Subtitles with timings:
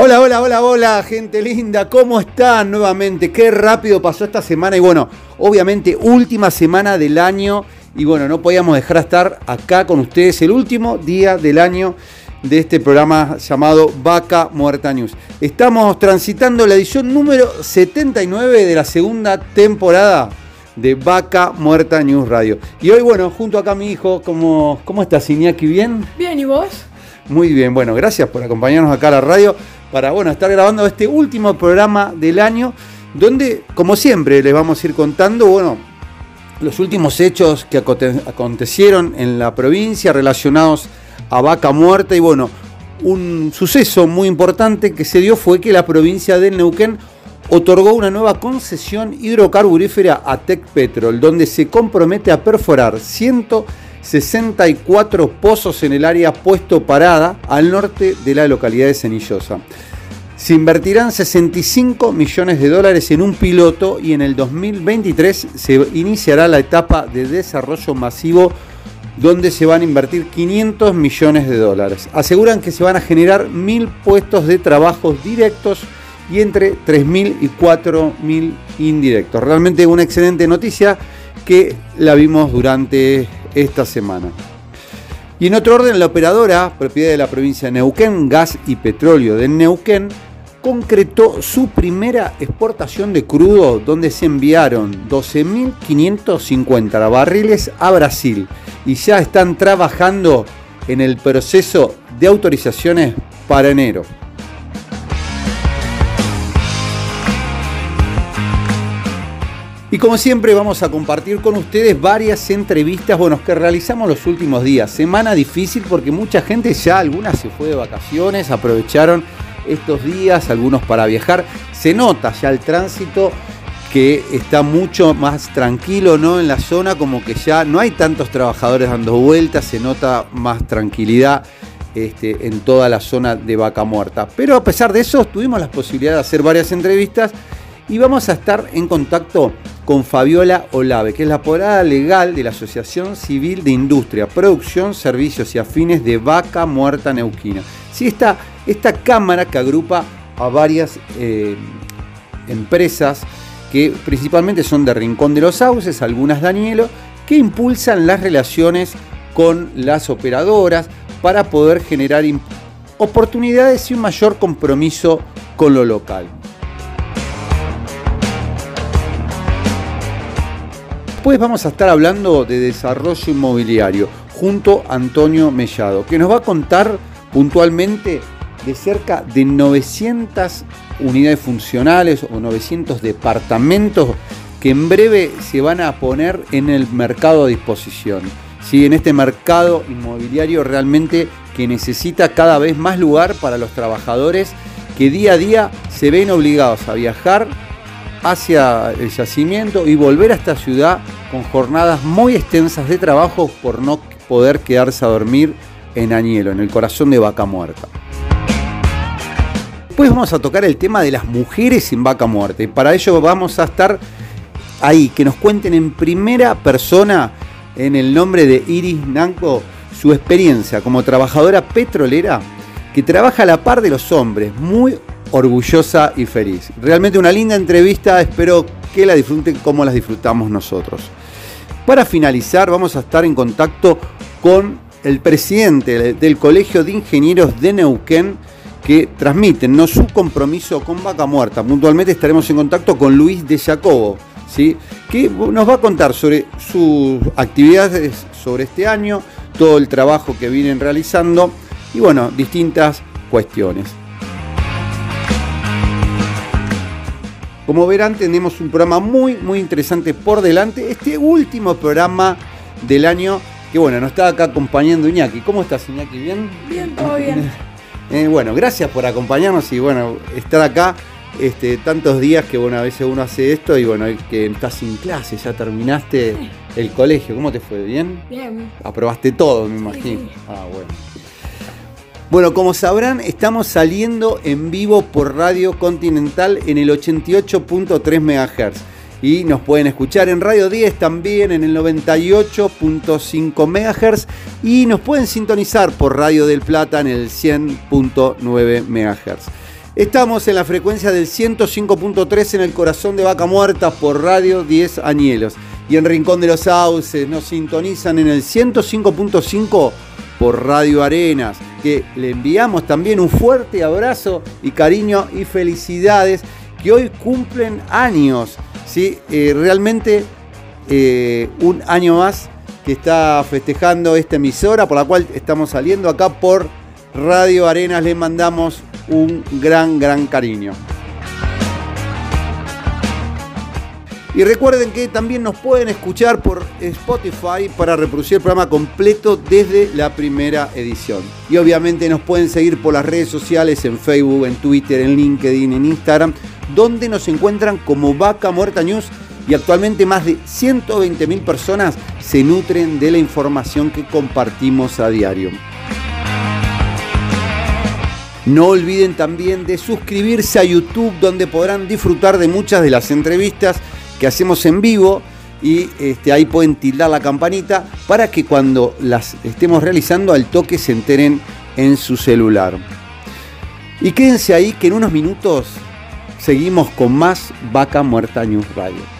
[0.00, 3.32] Hola, hola, hola, hola, gente linda, ¿cómo están nuevamente?
[3.32, 5.08] Qué rápido pasó esta semana y bueno,
[5.38, 7.64] obviamente última semana del año
[7.96, 11.96] y bueno, no podíamos dejar de estar acá con ustedes el último día del año
[12.44, 15.16] de este programa llamado Vaca Muerta News.
[15.40, 20.28] Estamos transitando la edición número 79 de la segunda temporada
[20.76, 22.58] de Vaca Muerta News Radio.
[22.80, 25.66] Y hoy, bueno, junto acá a mi hijo, ¿cómo, cómo estás, Iñaki?
[25.66, 26.06] ¿Bien?
[26.16, 26.68] Bien, ¿y vos?
[27.28, 29.54] Muy bien, bueno, gracias por acompañarnos acá a la radio
[29.90, 32.74] para bueno, estar grabando este último programa del año,
[33.14, 35.76] donde, como siempre, les vamos a ir contando, bueno,
[36.60, 40.88] los últimos hechos que acontecieron en la provincia relacionados
[41.30, 42.16] a Vaca Muerta.
[42.16, 42.50] Y bueno,
[43.02, 46.98] un suceso muy importante que se dio fue que la provincia de Neuquén
[47.50, 52.98] otorgó una nueva concesión hidrocarburífera a Tec Petrol, donde se compromete a perforar
[54.08, 59.58] 164 pozos en el área puesto parada al norte de la localidad de Cenillosa.
[60.34, 66.48] Se invertirán 65 millones de dólares en un piloto y en el 2023 se iniciará
[66.48, 68.50] la etapa de desarrollo masivo
[69.18, 72.08] donde se van a invertir 500 millones de dólares.
[72.14, 75.80] Aseguran que se van a generar mil puestos de trabajo directos
[76.30, 79.42] y entre 3.000 y 4.000 indirectos.
[79.42, 80.96] Realmente una excelente noticia
[81.44, 83.28] que la vimos durante
[83.60, 84.30] esta semana.
[85.40, 89.36] Y en otro orden, la operadora, propiedad de la provincia de Neuquén, Gas y Petróleo
[89.36, 90.08] de Neuquén,
[90.60, 98.48] concretó su primera exportación de crudo donde se enviaron 12.550 barriles a Brasil
[98.84, 100.44] y ya están trabajando
[100.88, 103.14] en el proceso de autorizaciones
[103.46, 104.02] para enero.
[109.90, 114.62] Y como siempre vamos a compartir con ustedes varias entrevistas bueno, que realizamos los últimos
[114.62, 114.90] días.
[114.90, 119.24] Semana difícil porque mucha gente ya, algunas se fue de vacaciones, aprovecharon
[119.66, 121.46] estos días, algunos para viajar.
[121.72, 123.32] Se nota ya el tránsito
[123.90, 126.38] que está mucho más tranquilo ¿no?
[126.38, 130.66] en la zona, como que ya no hay tantos trabajadores dando vueltas, se nota más
[130.66, 131.44] tranquilidad
[131.94, 134.28] este, en toda la zona de Vaca Muerta.
[134.36, 137.32] Pero a pesar de eso, tuvimos la posibilidad de hacer varias entrevistas
[137.88, 139.52] y vamos a estar en contacto
[139.84, 144.94] con Fabiola Olave, que es la apoderada legal de la Asociación Civil de Industria, Producción,
[144.94, 147.62] Servicios y Afines de Vaca Muerta Neuquina.
[147.90, 150.04] Sí, esta, esta cámara que agrupa
[150.36, 151.56] a varias eh,
[152.48, 153.22] empresas
[153.72, 156.88] que principalmente son de Rincón de los Sauces, algunas Danielo,
[157.26, 158.92] que impulsan las relaciones
[159.34, 160.88] con las operadoras
[161.22, 162.24] para poder generar
[162.98, 165.20] oportunidades y un mayor compromiso
[165.56, 166.26] con lo local.
[171.18, 176.36] Después vamos a estar hablando de desarrollo inmobiliario junto a Antonio Mellado, que nos va
[176.36, 176.96] a contar
[177.32, 178.20] puntualmente
[178.64, 180.64] de cerca de 900
[181.00, 184.10] unidades funcionales o 900 departamentos
[184.60, 188.22] que en breve se van a poner en el mercado a disposición.
[188.62, 188.86] ¿Sí?
[188.86, 191.26] En este mercado inmobiliario realmente
[191.56, 194.52] que necesita cada vez más lugar para los trabajadores
[194.96, 197.48] que día a día se ven obligados a viajar
[198.22, 203.80] hacia el yacimiento y volver a esta ciudad con jornadas muy extensas de trabajo por
[203.80, 205.54] no poder quedarse a dormir
[205.94, 207.88] en Añelo, en el corazón de Vaca Muerta.
[209.88, 213.20] Después vamos a tocar el tema de las mujeres en Vaca Muerta y para ello
[213.20, 213.98] vamos a estar
[214.80, 217.32] ahí, que nos cuenten en primera persona,
[217.74, 219.62] en el nombre de Iris Nanco,
[220.00, 222.40] su experiencia como trabajadora petrolera
[222.94, 224.98] que trabaja a la par de los hombres, muy
[225.30, 226.70] orgullosa y feliz.
[226.80, 228.64] Realmente una linda entrevista, espero
[228.94, 231.02] que la disfruten como las disfrutamos nosotros.
[231.86, 233.98] Para finalizar, vamos a estar en contacto
[234.42, 238.36] con el presidente del Colegio de Ingenieros de Neuquén,
[238.84, 239.86] que transmiten ¿no?
[239.86, 241.62] su compromiso con Vaca Muerta.
[241.62, 244.16] Puntualmente estaremos en contacto con Luis de Jacobo,
[244.50, 244.76] ¿sí?
[245.10, 249.22] que nos va a contar sobre sus actividades sobre este año,
[249.58, 251.50] todo el trabajo que vienen realizando
[251.92, 253.86] y bueno, distintas cuestiones.
[257.68, 260.90] Como verán, tenemos un programa muy, muy interesante por delante.
[260.90, 262.34] Este último programa
[262.88, 265.42] del año, que bueno, nos está acá acompañando Iñaki.
[265.42, 266.18] ¿Cómo estás, Iñaki?
[266.18, 266.48] ¿Bien?
[266.66, 267.52] Bien, todo bien.
[268.10, 270.94] Eh, bueno, gracias por acompañarnos y bueno, estar acá
[271.38, 274.96] este, tantos días que bueno, a veces uno hace esto y bueno, que estás sin
[274.96, 276.34] clase, ya terminaste
[276.74, 277.34] el colegio.
[277.34, 277.84] ¿Cómo te fue?
[277.84, 278.22] ¿Bien?
[278.30, 278.72] Bien.
[278.82, 280.30] Aprobaste todo, me imagino.
[280.48, 280.88] Ah, bueno.
[282.30, 288.82] Bueno, como sabrán, estamos saliendo en vivo por Radio Continental en el 88.3 MHz.
[289.22, 294.26] Y nos pueden escuchar en Radio 10 también en el 98.5 MHz.
[294.62, 299.46] Y nos pueden sintonizar por Radio del Plata en el 100.9 MHz.
[299.96, 304.98] Estamos en la frecuencia del 105.3 en el corazón de Vaca Muerta por Radio 10
[304.98, 305.54] Añelos.
[305.88, 309.92] Y en Rincón de los Sauces nos sintonizan en el 105.5
[310.38, 316.42] por Radio Arenas, que le enviamos también un fuerte abrazo y cariño y felicidades
[316.82, 318.56] que hoy cumplen años.
[318.86, 319.18] ¿sí?
[319.30, 320.24] Eh, realmente
[320.88, 322.48] eh, un año más
[322.84, 326.68] que está festejando esta emisora por la cual estamos saliendo acá por
[327.14, 328.02] Radio Arenas.
[328.02, 330.72] Le mandamos un gran, gran cariño.
[334.34, 339.90] Y recuerden que también nos pueden escuchar por Spotify para reproducir el programa completo desde
[339.94, 341.22] la primera edición.
[341.48, 345.72] Y obviamente nos pueden seguir por las redes sociales en Facebook, en Twitter, en LinkedIn,
[345.72, 346.34] en Instagram,
[346.74, 349.06] donde nos encuentran como Vaca Muerta News
[349.48, 355.50] y actualmente más de 120.000 personas se nutren de la información que compartimos a diario.
[358.44, 363.76] No olviden también de suscribirse a YouTube donde podrán disfrutar de muchas de las entrevistas
[364.18, 365.22] que hacemos en vivo
[365.62, 370.78] y este, ahí pueden tildar la campanita para que cuando las estemos realizando al toque
[370.78, 371.40] se enteren
[371.76, 372.78] en su celular.
[374.00, 375.66] Y quédense ahí que en unos minutos
[376.38, 379.17] seguimos con más Vaca Muerta News Radio.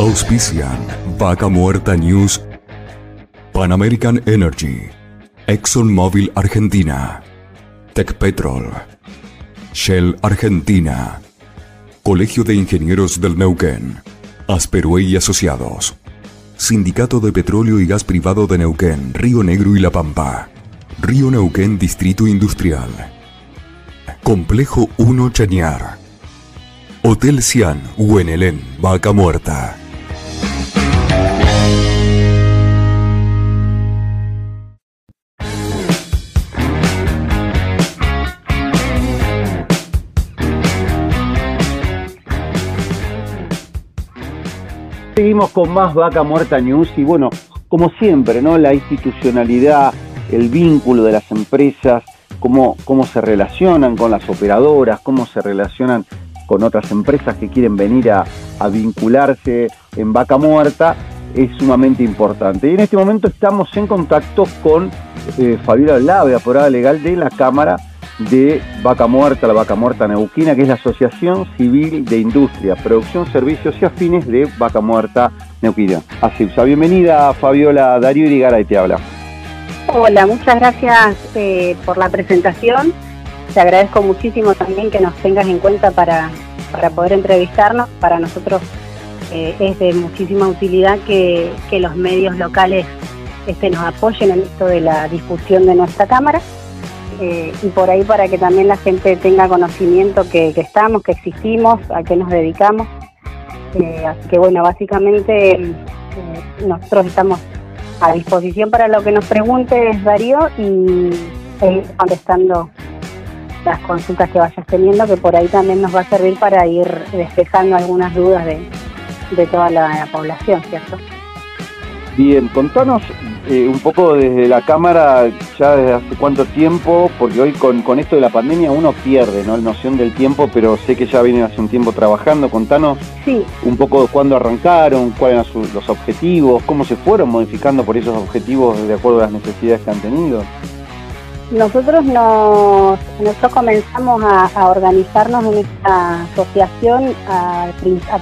[0.00, 0.78] Auspician
[1.18, 2.40] Vaca Muerta News,
[3.52, 4.88] Pan American Energy,
[5.46, 7.22] ExxonMobil Argentina,
[7.92, 8.72] Tech Petrol,
[9.74, 11.20] Shell Argentina,
[12.02, 14.00] Colegio de Ingenieros del Neuquén,
[14.48, 15.94] Asperue y Asociados,
[16.56, 20.48] Sindicato de Petróleo y Gas Privado de Neuquén, Río Negro y La Pampa,
[21.02, 22.88] Río Neuquén Distrito Industrial,
[24.22, 25.98] Complejo 1 Chañar,
[27.02, 29.76] Hotel Cian, Huenelén, Vaca Muerta.
[45.20, 47.28] Seguimos con más Vaca Muerta News y bueno,
[47.68, 48.56] como siempre, ¿no?
[48.56, 49.92] La institucionalidad,
[50.32, 52.02] el vínculo de las empresas,
[52.38, 56.06] cómo, cómo se relacionan con las operadoras, cómo se relacionan
[56.46, 58.24] con otras empresas que quieren venir a,
[58.72, 60.96] vincularse en Vaca Muerta,
[61.34, 62.70] es sumamente importante.
[62.70, 64.90] Y en este momento estamos en contacto con
[65.36, 67.76] eh, Fabiola Lave, aporada legal de la Cámara
[68.28, 73.30] de Vaca Muerta, la Vaca Muerta Neuquina, que es la Asociación Civil de Industria, Producción,
[73.32, 75.32] Servicios y Afines de Vaca Muerta
[75.62, 76.02] Neuquina.
[76.20, 78.98] Así, sea, bienvenida Fabiola Darío Irigaray te habla.
[79.88, 82.92] Hola, muchas gracias eh, por la presentación.
[83.54, 86.30] Te agradezco muchísimo también que nos tengas en cuenta para,
[86.70, 87.88] para poder entrevistarnos.
[88.00, 88.60] Para nosotros
[89.32, 92.86] eh, es de muchísima utilidad que, que los medios locales
[93.46, 96.40] este, nos apoyen en esto de la discusión de nuestra Cámara.
[97.20, 101.78] Eh, y por ahí para que también la gente tenga conocimiento que, estamos, que existimos,
[101.90, 102.86] a qué nos dedicamos.
[103.74, 105.74] Eh, así que bueno, básicamente eh,
[106.66, 107.38] nosotros estamos
[108.00, 111.10] a disposición para lo que nos preguntes, Darío, y
[111.58, 112.70] seguir contestando
[113.66, 116.88] las consultas que vayas teniendo, que por ahí también nos va a servir para ir
[117.12, 118.66] despejando algunas dudas de,
[119.36, 120.96] de toda la población, ¿cierto?
[122.22, 123.02] Bien, contanos
[123.48, 125.26] eh, un poco desde la cámara,
[125.58, 129.56] ya desde hace cuánto tiempo, porque hoy con, esto de la pandemia uno pierde ¿no?
[129.56, 132.50] la noción del tiempo, pero sé que ya vienen hace un tiempo trabajando.
[132.50, 132.98] Contanos
[133.62, 138.14] un poco de cuándo arrancaron, cuáles eran los objetivos, cómo se fueron modificando por esos
[138.14, 140.42] objetivos de acuerdo a las necesidades que han tenido.
[141.50, 147.72] Nosotros nos, nosotros comenzamos a, organizarnos en esta asociación a,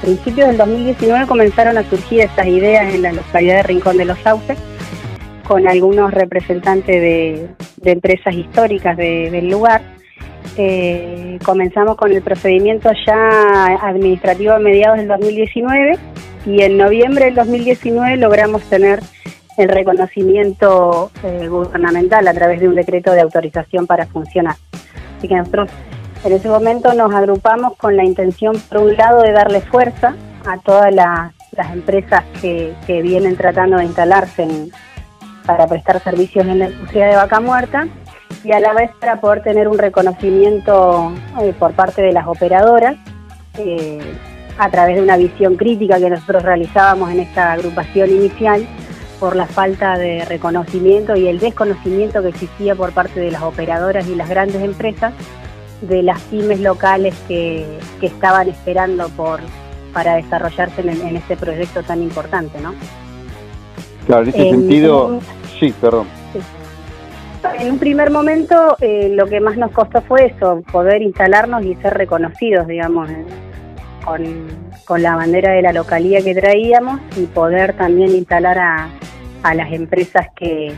[0.00, 4.18] principios del 2019 comenzaron a surgir estas ideas en la localidad de Rincón de los
[4.20, 4.56] Sauces
[5.46, 7.48] con algunos representantes de,
[7.84, 9.82] empresas históricas del lugar.
[10.56, 15.98] Eh, comenzamos con el procedimiento ya administrativo a mediados del 2019
[16.46, 19.00] y en noviembre del 2019 logramos tener
[19.58, 24.54] el reconocimiento eh, gubernamental a través de un decreto de autorización para funcionar.
[25.18, 25.68] Así que nosotros
[26.24, 30.14] en ese momento nos agrupamos con la intención, por un lado, de darle fuerza
[30.46, 31.32] a todas las,
[31.72, 34.46] empresas que, vienen tratando de instalarse
[35.44, 37.88] para prestar servicios en la industria de vaca muerta
[38.44, 42.96] y a la vez para poder tener un reconocimiento eh, por parte de las operadoras
[43.58, 43.98] eh,
[44.56, 48.64] a través de una visión crítica que nosotros realizábamos en esta agrupación inicial
[49.18, 54.06] por la falta de reconocimiento y el desconocimiento que existía por parte de las operadoras
[54.08, 55.12] y las grandes empresas
[55.82, 57.66] de las pymes locales que,
[58.00, 59.40] estaban esperando por
[59.92, 62.74] para desarrollarse en, este proyecto tan importante, ¿no?
[64.06, 65.18] Claro, en ese sentido,
[65.58, 66.06] sí, perdón.
[67.58, 71.74] En un primer momento eh, lo que más nos costó fue eso, poder instalarnos y
[71.76, 73.08] ser reconocidos, digamos,
[74.04, 74.22] con,
[74.84, 78.88] con la bandera de la localía que traíamos y poder también instalar a,
[79.42, 80.72] a las empresas que,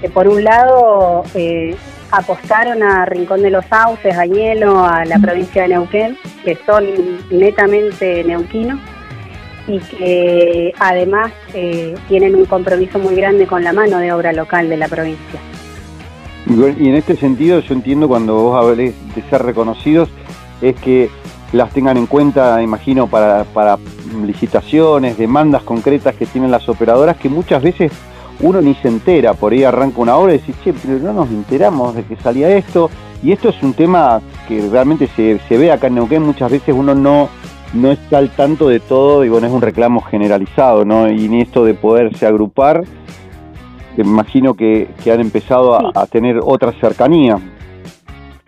[0.00, 1.74] que por un lado eh,
[2.10, 6.84] apostaron a Rincón de los Sauces, a Hielo, a la provincia de Neuquén, que son
[7.30, 8.80] netamente neuquinos
[9.66, 14.68] y que además eh, tienen un compromiso muy grande con la mano de obra local
[14.68, 15.40] de la provincia.
[16.46, 20.08] Y en este sentido yo entiendo cuando vos hablés de ser reconocidos,
[20.60, 21.10] es que
[21.52, 23.78] las tengan en cuenta, imagino, para, para
[24.12, 27.92] licitaciones, demandas concretas que tienen las operadoras, que muchas veces
[28.40, 31.28] uno ni se entera, por ahí arranca una hora y dice, che, pero no nos
[31.30, 32.90] enteramos de que salía esto.
[33.22, 36.74] Y esto es un tema que realmente se, se ve acá en Neuquén, muchas veces
[36.74, 37.28] uno no,
[37.74, 41.08] no está al tanto de todo y bueno, es un reclamo generalizado, ¿no?
[41.10, 42.84] Y ni esto de poderse agrupar,
[43.96, 47.38] imagino que, han empezado a, tener otra cercanía.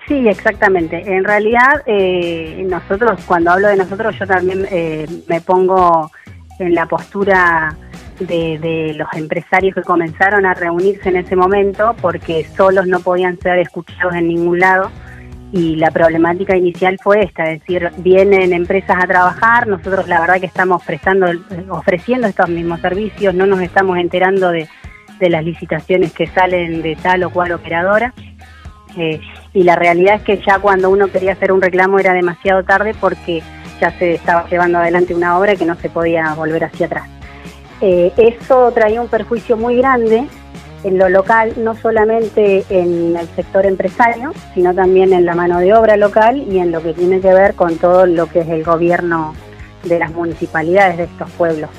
[0.09, 1.14] Sí, exactamente.
[1.14, 6.11] En realidad, eh, nosotros, cuando hablo de nosotros, yo también eh, me pongo
[6.59, 7.76] en la postura
[8.18, 13.59] de, los empresarios que comenzaron a reunirse en ese momento porque solos no podían ser
[13.59, 14.90] escuchados en ningún lado
[15.52, 20.40] y la problemática inicial fue esta, es decir, vienen empresas a trabajar, nosotros la verdad
[20.40, 21.26] que estamos prestando,
[21.68, 24.68] ofreciendo estos mismos servicios, no nos estamos enterando de,
[25.21, 28.12] las licitaciones que salen de tal o cual operadora.
[28.97, 29.21] Eh,
[29.54, 32.94] y la realidad es que ya cuando uno quería hacer un reclamo era demasiado tarde
[32.99, 33.42] porque
[33.80, 37.09] ya se estaba llevando adelante una obra que no se podía volver hacia atrás.
[37.80, 40.26] Eh, eso traía un perjuicio muy grande
[40.85, 45.75] en lo local, no solamente en el sector empresario, sino también en la mano de
[45.75, 48.64] obra local y en lo que tiene que ver con todo lo que es el
[48.64, 49.35] gobierno
[49.85, 51.71] de las municipalidades de estos pueblos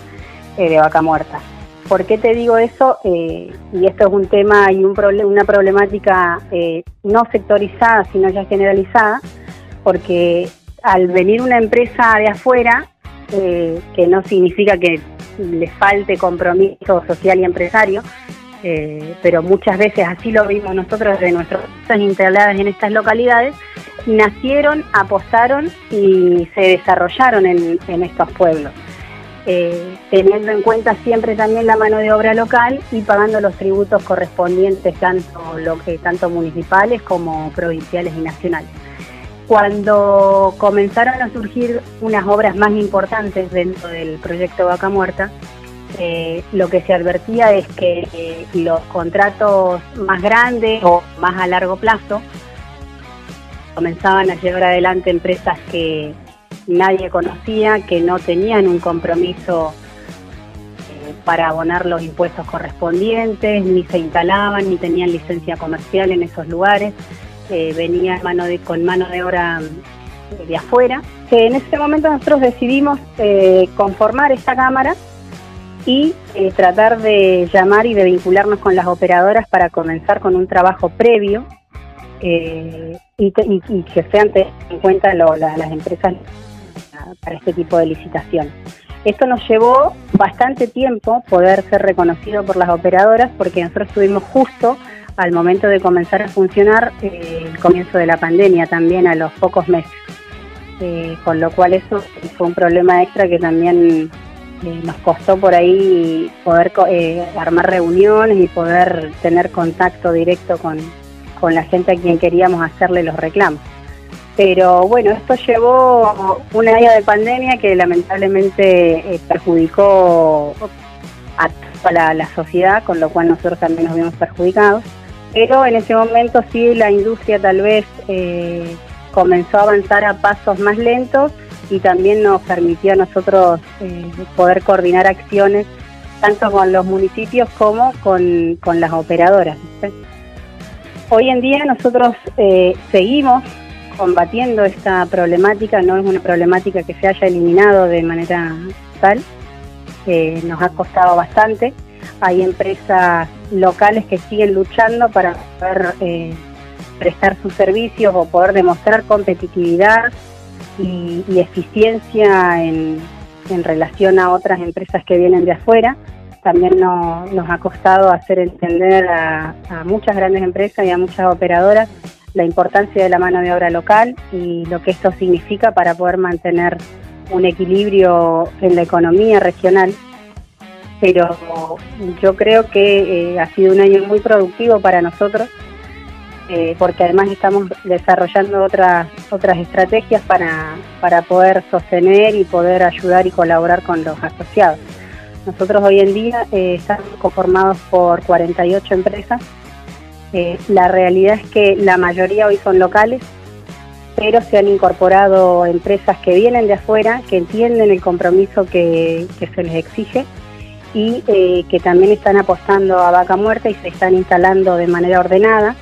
[0.57, 1.39] eh, de Vaca Muerta.
[1.87, 2.97] ¿Por qué te digo eso?
[3.03, 4.93] Eh, y esto es un tema y un
[5.25, 6.39] una problemática
[7.03, 9.21] no sectorizada, sino ya generalizada,
[9.83, 10.47] porque
[10.81, 12.87] al venir una empresa de afuera,
[13.29, 15.01] que no significa que
[15.39, 18.03] le falte compromiso social y empresario,
[18.63, 21.63] eh, pero muchas veces así lo vimos nosotros de nuestras
[21.97, 23.53] instaladas en estas localidades,
[24.05, 28.71] nacieron, apostaron y se desarrollaron en, estos pueblos.
[29.45, 34.01] Eh, teniendo en cuenta siempre también la mano de obra local y pagando los tributos
[34.03, 38.69] correspondientes tanto, lo que, tanto municipales como provinciales y nacionales.
[39.47, 45.29] Cuando comenzaron a surgir unas obras más importantes dentro del proyecto Vaca Muerta,
[45.99, 51.47] eh, lo que se advertía es que eh, los contratos más grandes o más a
[51.47, 52.21] largo plazo
[53.75, 56.13] comenzaban a llevar adelante empresas que
[56.67, 59.73] nadie conocía, que no tenían un compromiso
[60.79, 66.47] eh, para abonar los impuestos correspondientes, ni se instalaban, ni tenían licencia comercial en esos
[66.47, 66.93] lugares
[67.75, 69.61] venía mano de, con mano de obra
[70.39, 71.01] eh, de afuera.
[71.31, 74.95] en ese momento nosotros decidimos eh, conformar esta cámara
[75.85, 80.47] y eh, tratar de llamar y de vincularnos con las operadoras para comenzar con un
[80.47, 81.45] trabajo previo
[82.21, 86.13] y, que sean en cuenta las empresas
[87.21, 88.51] para este tipo de licitación.
[89.05, 94.77] Esto nos llevó bastante tiempo poder ser reconocido por las operadoras porque nosotros tuvimos justo
[95.17, 99.31] al momento de comenzar a funcionar eh, el comienzo de la pandemia también a los
[99.33, 99.91] pocos meses.
[100.79, 102.01] Eh, con lo cual eso
[102.37, 104.09] fue un problema extra que también
[104.63, 106.71] eh, nos costó por ahí poder
[107.37, 110.77] armar reuniones y poder tener contacto directo con,
[111.39, 113.59] con la gente a quien queríamos hacerle los reclamos.
[114.35, 120.55] Pero bueno, esto llevó un año de pandemia que lamentablemente perjudicó
[121.37, 121.49] a
[121.81, 124.83] toda la, sociedad, con lo cual nosotros también nos vimos perjudicados
[125.33, 128.75] pero en ese momento sí la industria tal vez eh,
[129.11, 131.31] comenzó a avanzar a pasos más lentos
[131.69, 135.65] y también nos permitió a nosotros eh, poder coordinar acciones
[136.21, 139.57] tanto con los municipios como con, las operadoras.
[141.09, 143.43] Hoy en día nosotros eh, seguimos
[143.97, 148.55] combatiendo esta problemática, no es una problemática que se haya eliminado de manera
[148.99, 149.21] tal,
[150.07, 151.73] eh, nos ha costado bastante.
[152.19, 156.33] Hay empresas locales que siguen luchando para poder eh,
[156.99, 160.11] prestar sus servicios o poder demostrar competitividad
[160.79, 163.01] y, eficiencia en,
[163.63, 165.97] relación a otras empresas que vienen de afuera.
[166.43, 169.53] También nos ha costado hacer entender a
[169.85, 171.89] muchas grandes empresas y a muchas operadoras
[172.33, 176.17] la importancia de la mano de obra local y lo que esto significa para poder
[176.17, 176.77] mantener
[177.31, 179.93] un equilibrio en la economía regional.
[180.99, 181.37] Pero
[182.21, 185.49] yo creo que eh, ha sido un año muy productivo para nosotros,
[186.49, 193.27] eh, porque además estamos desarrollando otras, otras estrategias para, para poder sostener y poder ayudar
[193.27, 194.79] y colaborar con los asociados.
[195.45, 199.41] Nosotros hoy en día eh, estamos conformados por 48 empresas
[200.33, 203.21] eh, la realidad es que la mayoría hoy son locales,
[204.15, 209.63] pero se han incorporado empresas que vienen de afuera, que entienden el compromiso que, se
[209.63, 210.25] les exige
[210.93, 215.19] y eh, que también están apostando a vaca muerta y se están instalando de manera
[215.19, 215.75] ordenada,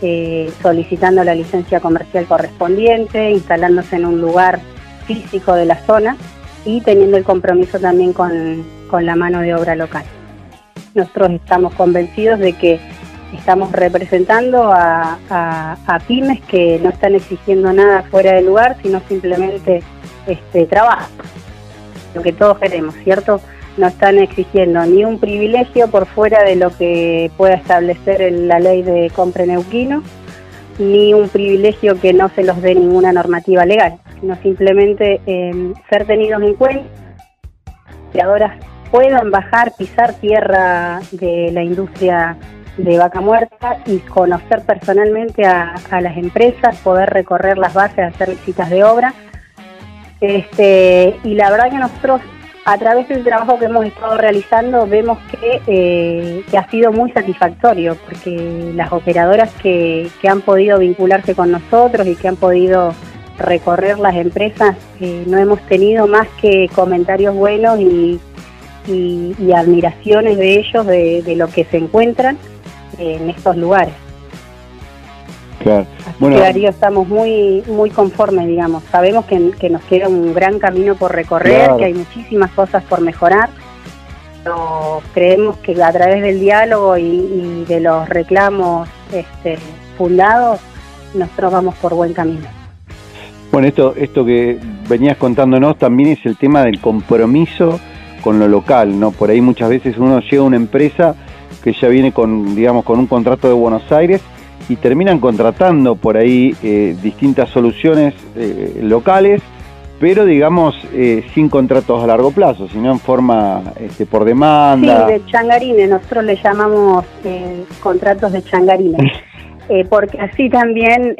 [0.00, 4.60] eh, solicitando la licencia comercial correspondiente, instalándose en un lugar
[5.06, 6.16] físico de la zona
[6.64, 10.04] y teniendo el compromiso también con la mano de obra local.
[10.94, 12.80] Nosotros estamos convencidos de que
[13.36, 15.18] estamos representando a,
[16.06, 19.82] pymes que no están exigiendo nada fuera del lugar, sino simplemente
[20.26, 21.10] este, trabajo,
[22.14, 23.40] lo que todos queremos, ¿cierto?
[23.76, 28.82] No están exigiendo ni un privilegio por fuera de lo que pueda establecer la ley
[28.82, 30.02] de compra neuquino,
[30.78, 36.06] ni un privilegio que no se los dé ninguna normativa legal, sino simplemente em, ser
[36.06, 36.84] tenidos en cuenta,
[38.12, 38.58] que ahora
[38.90, 42.36] puedan bajar, pisar tierra de la industria
[42.76, 48.70] de Vaca Muerta y conocer personalmente a, las empresas, poder recorrer las bases, hacer visitas
[48.70, 49.14] de obra.
[50.20, 52.20] Este, y la verdad que nosotros,
[52.64, 57.96] a través del trabajo que hemos estado realizando, vemos que, eh, ha sido muy satisfactorio,
[57.96, 62.94] porque las operadoras que, han podido vincularse con nosotros y que han podido
[63.38, 68.20] recorrer las empresas, eh, no hemos tenido más que comentarios buenos y,
[69.54, 72.36] admiraciones de ellos, de lo que se encuentran
[72.98, 73.94] en estos lugares.
[75.62, 75.86] Claro.
[76.18, 78.82] bueno, Darío, estamos muy muy conformes, digamos.
[78.90, 79.38] Sabemos que,
[79.70, 83.50] nos queda un gran camino por recorrer, que hay muchísimas cosas por mejorar,
[84.42, 89.58] pero creemos que a través del diálogo y, de los reclamos este,
[89.96, 90.60] fundados,
[91.14, 92.46] nosotros vamos por buen camino.
[93.52, 97.78] Bueno, esto, esto que venías contándonos también es el tema del compromiso
[98.22, 99.10] con lo local, ¿no?
[99.10, 101.14] Por ahí muchas veces uno llega a una empresa
[101.62, 104.20] que ya viene con, digamos, con un contrato de Buenos Aires
[104.68, 109.42] y terminan contratando por ahí eh, distintas soluciones eh, locales,
[110.00, 115.06] pero digamos eh, sin contratos a largo plazo, sino en forma este, por demanda.
[115.06, 117.04] Sí, de changarines, nosotros le llamamos
[117.80, 119.12] contratos de changarines,
[119.88, 121.16] porque así también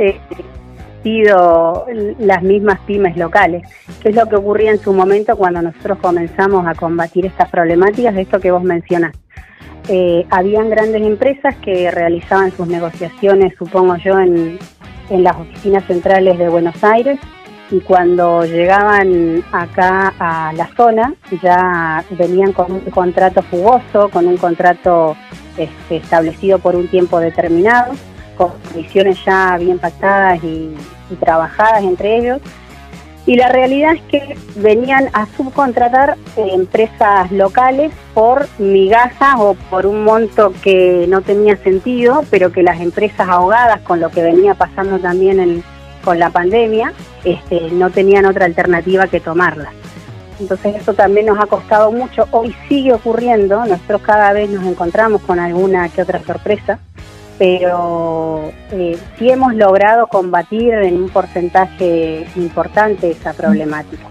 [1.02, 1.86] sido
[2.18, 3.62] las mismas pymes locales,
[4.00, 8.14] que es lo que ocurría en su momento cuando nosotros comenzamos a combatir estas problemáticas
[8.14, 9.12] de esto que vos mencionás.
[9.88, 14.58] Eh, habían grandes empresas que realizaban sus negociaciones, supongo yo, en,
[15.10, 17.20] las oficinas centrales de Buenos Aires
[17.70, 24.38] y cuando llegaban acá a la zona ya venían con un contrato jugoso, con un
[24.38, 25.14] contrato
[25.58, 27.92] este, establecido por un tiempo determinado,
[28.38, 30.74] con condiciones ya bien pactadas y
[31.20, 32.40] trabajadas entre ellos
[33.24, 39.86] y la realidad es que venían a subcontratar eh, empresas locales por migajas o por
[39.86, 44.54] un monto que no tenía sentido, pero que las empresas ahogadas con lo que venía
[44.54, 45.62] pasando también
[46.04, 46.92] con la pandemia,
[47.24, 49.72] este, no tenían otra alternativa que tomarlas.
[50.40, 52.26] Entonces eso también nos ha costado mucho.
[52.32, 56.80] Hoy sigue ocurriendo, nosotros cada vez nos encontramos con alguna que otra sorpresa
[57.38, 64.04] pero eh, sí hemos logrado combatir en un porcentaje importante esa problemática.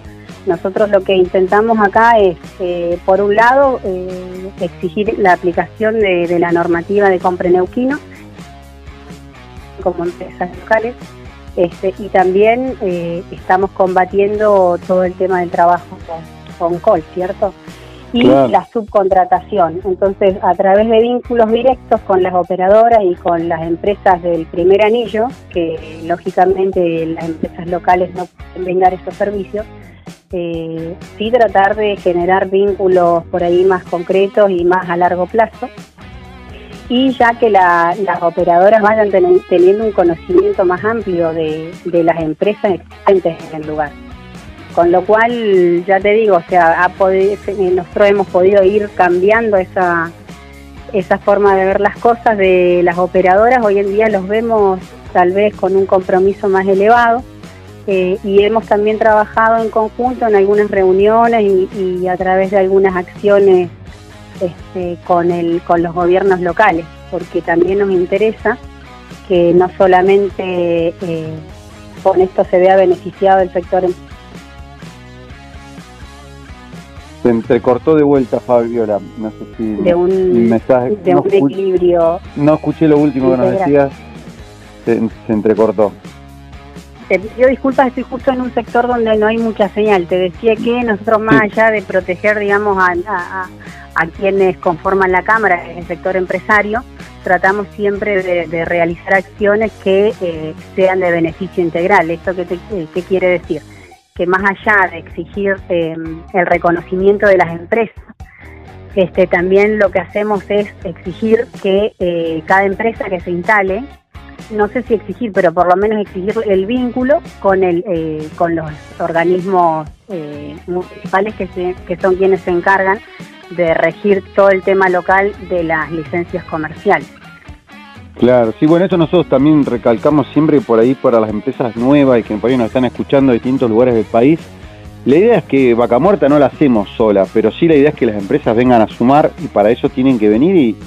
[0.45, 6.39] Nosotros lo que intentamos acá es, eh, por un lado, eh, exigir la aplicación de,
[6.39, 7.99] la normativa de compra neuquino
[9.83, 10.95] como empresas locales
[11.55, 12.77] este, y también
[13.31, 17.53] estamos combatiendo todo el tema del trabajo con, con COL, ¿cierto?
[18.13, 19.79] Y la subcontratación.
[19.85, 24.83] Entonces, a través de vínculos directos con las operadoras y con las empresas del primer
[24.83, 29.65] anillo, que lógicamente las empresas locales no pueden brindar esos servicios,
[30.33, 35.69] eh, sí tratar de generar vínculos por ahí más concretos y más a largo plazo.
[36.89, 39.09] Y ya que las operadoras vayan
[39.47, 44.10] teniendo un conocimiento más amplio de, las empresas existentes en el lugar.
[44.73, 47.35] Con lo cual, ya te digo, o sea, ha podido,
[47.73, 50.11] nosotros hemos podido ir cambiando esa,
[50.93, 53.63] esa forma de ver las cosas de las operadoras.
[53.63, 54.79] Hoy en día los vemos
[55.13, 57.23] tal vez con un compromiso más elevado
[57.87, 62.95] eh, y hemos también trabajado en conjunto en algunas reuniones y, a través de algunas
[62.95, 63.69] acciones
[64.39, 68.57] este, con, el, con los gobiernos locales, porque también nos interesa
[69.27, 71.33] que no solamente eh,
[72.03, 73.83] con esto se vea beneficiado el sector
[77.21, 82.19] se entrecortó de vuelta Fabiola, no sé si de un, mensaje, de un equilibrio.
[82.35, 83.91] No escuché lo último que nos decías,
[84.85, 85.91] se, entrecortó.
[87.07, 90.07] Te pido disculpas, estoy justo en un sector donde no hay mucha señal.
[90.07, 93.47] Te decía que nosotros más allá de proteger, digamos, a,
[93.95, 96.83] a, quienes conforman la Cámara, el sector empresario,
[97.23, 102.09] tratamos siempre de, realizar acciones que eh, sean de beneficio integral.
[102.09, 102.47] ¿Esto qué,
[102.93, 103.61] qué quiere decir?
[104.21, 105.95] Que más allá de exigir eh,
[106.33, 108.03] el reconocimiento de las empresas,
[108.93, 113.83] este, también lo que hacemos es exigir que eh, cada empresa que se instale,
[114.51, 118.55] no sé si exigir, pero por lo menos exigir el vínculo con, el, eh, con
[118.55, 119.89] los organismos
[120.67, 122.99] municipales que, que son quienes se encargan
[123.49, 127.09] de regir todo el tema local de las licencias comerciales.
[128.21, 132.23] Claro, sí, bueno, eso nosotros también recalcamos siempre por ahí para las empresas nuevas y
[132.23, 134.39] que por ahí nos están escuchando de distintos lugares del país.
[135.05, 137.95] La idea es que Vaca Muerta no la hacemos sola, pero sí la idea es
[137.95, 140.77] que las empresas vengan a sumar y para eso tienen que venir y,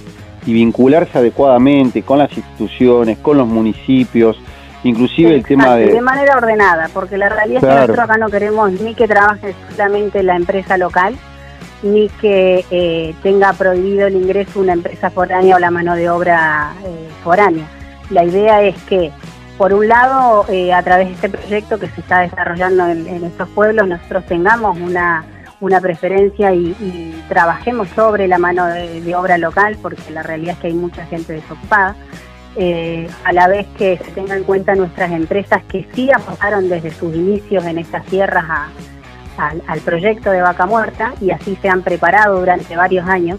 [0.46, 4.38] vincularse adecuadamente con las instituciones, con los municipios,
[4.84, 5.86] inclusive el tema de...
[5.86, 9.56] De manera ordenada, porque la realidad es que nosotros acá no queremos ni que trabaje
[9.70, 11.16] solamente la empresa local,
[11.84, 16.72] ni que eh, tenga prohibido el ingreso una empresa foránea o la mano de obra
[16.84, 17.66] eh, foránea.
[18.10, 19.12] La idea es que,
[19.58, 23.48] por un lado, eh, a través de este proyecto que se está desarrollando en, estos
[23.50, 25.24] pueblos, nosotros tengamos una,
[25.60, 30.66] una preferencia y, trabajemos sobre la mano de, obra local, porque la realidad es que
[30.68, 31.96] hay mucha gente desocupada.
[33.24, 37.14] a la vez que se tengan en cuenta nuestras empresas que sí aportaron desde sus
[37.14, 38.68] inicios en estas tierras a,
[39.36, 43.38] al, proyecto de Vaca Muerta y así se han preparado durante varios años.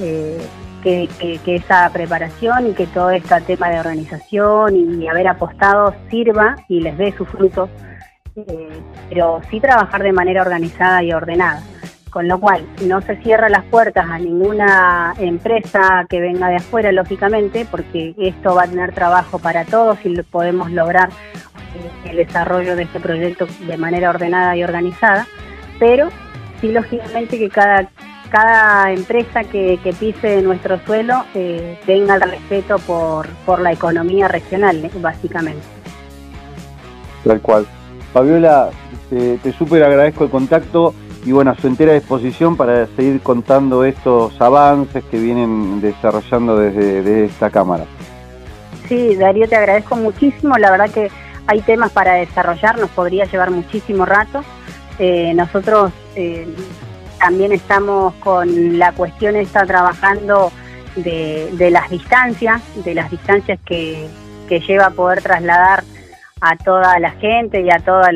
[0.00, 0.40] Eh,
[0.82, 6.80] que, esa preparación y que todo este tema de organización y haber apostado sirva y
[6.80, 7.70] les dé sus frutos,
[8.36, 8.68] eh,
[9.08, 11.62] pero sí trabajar de manera organizada y ordenada.
[12.10, 16.92] Con lo cual, no se cierran las puertas a ninguna empresa que venga de afuera,
[16.92, 21.08] lógicamente, porque esto va a tener trabajo para todos y podemos lograr
[22.04, 25.26] el desarrollo de este proyecto de manera ordenada y organizada,
[25.78, 26.08] pero
[26.60, 27.88] sí lógicamente que cada,
[28.30, 34.90] cada empresa que, pise nuestro suelo eh, tenga el respeto por, por la economía regional,
[35.00, 35.62] básicamente.
[37.24, 37.66] Tal cual.
[38.12, 38.70] Fabiola,
[39.10, 43.84] te, te súper agradezco el contacto y bueno, a su entera disposición para seguir contando
[43.84, 47.84] estos avances que vienen desarrollando desde, desde esta Cámara.
[48.88, 50.56] Sí, Darío, te agradezco muchísimo.
[50.58, 51.10] La verdad que
[51.46, 54.44] hay temas para desarrollar, nos podría llevar muchísimo rato.
[54.98, 56.46] Eh, nosotros eh,
[57.18, 60.52] también estamos con la cuestión, está trabajando
[60.96, 64.08] de, las distancias, de las distancias que,
[64.68, 65.82] lleva a poder trasladar
[66.42, 68.08] a toda la gente y a todos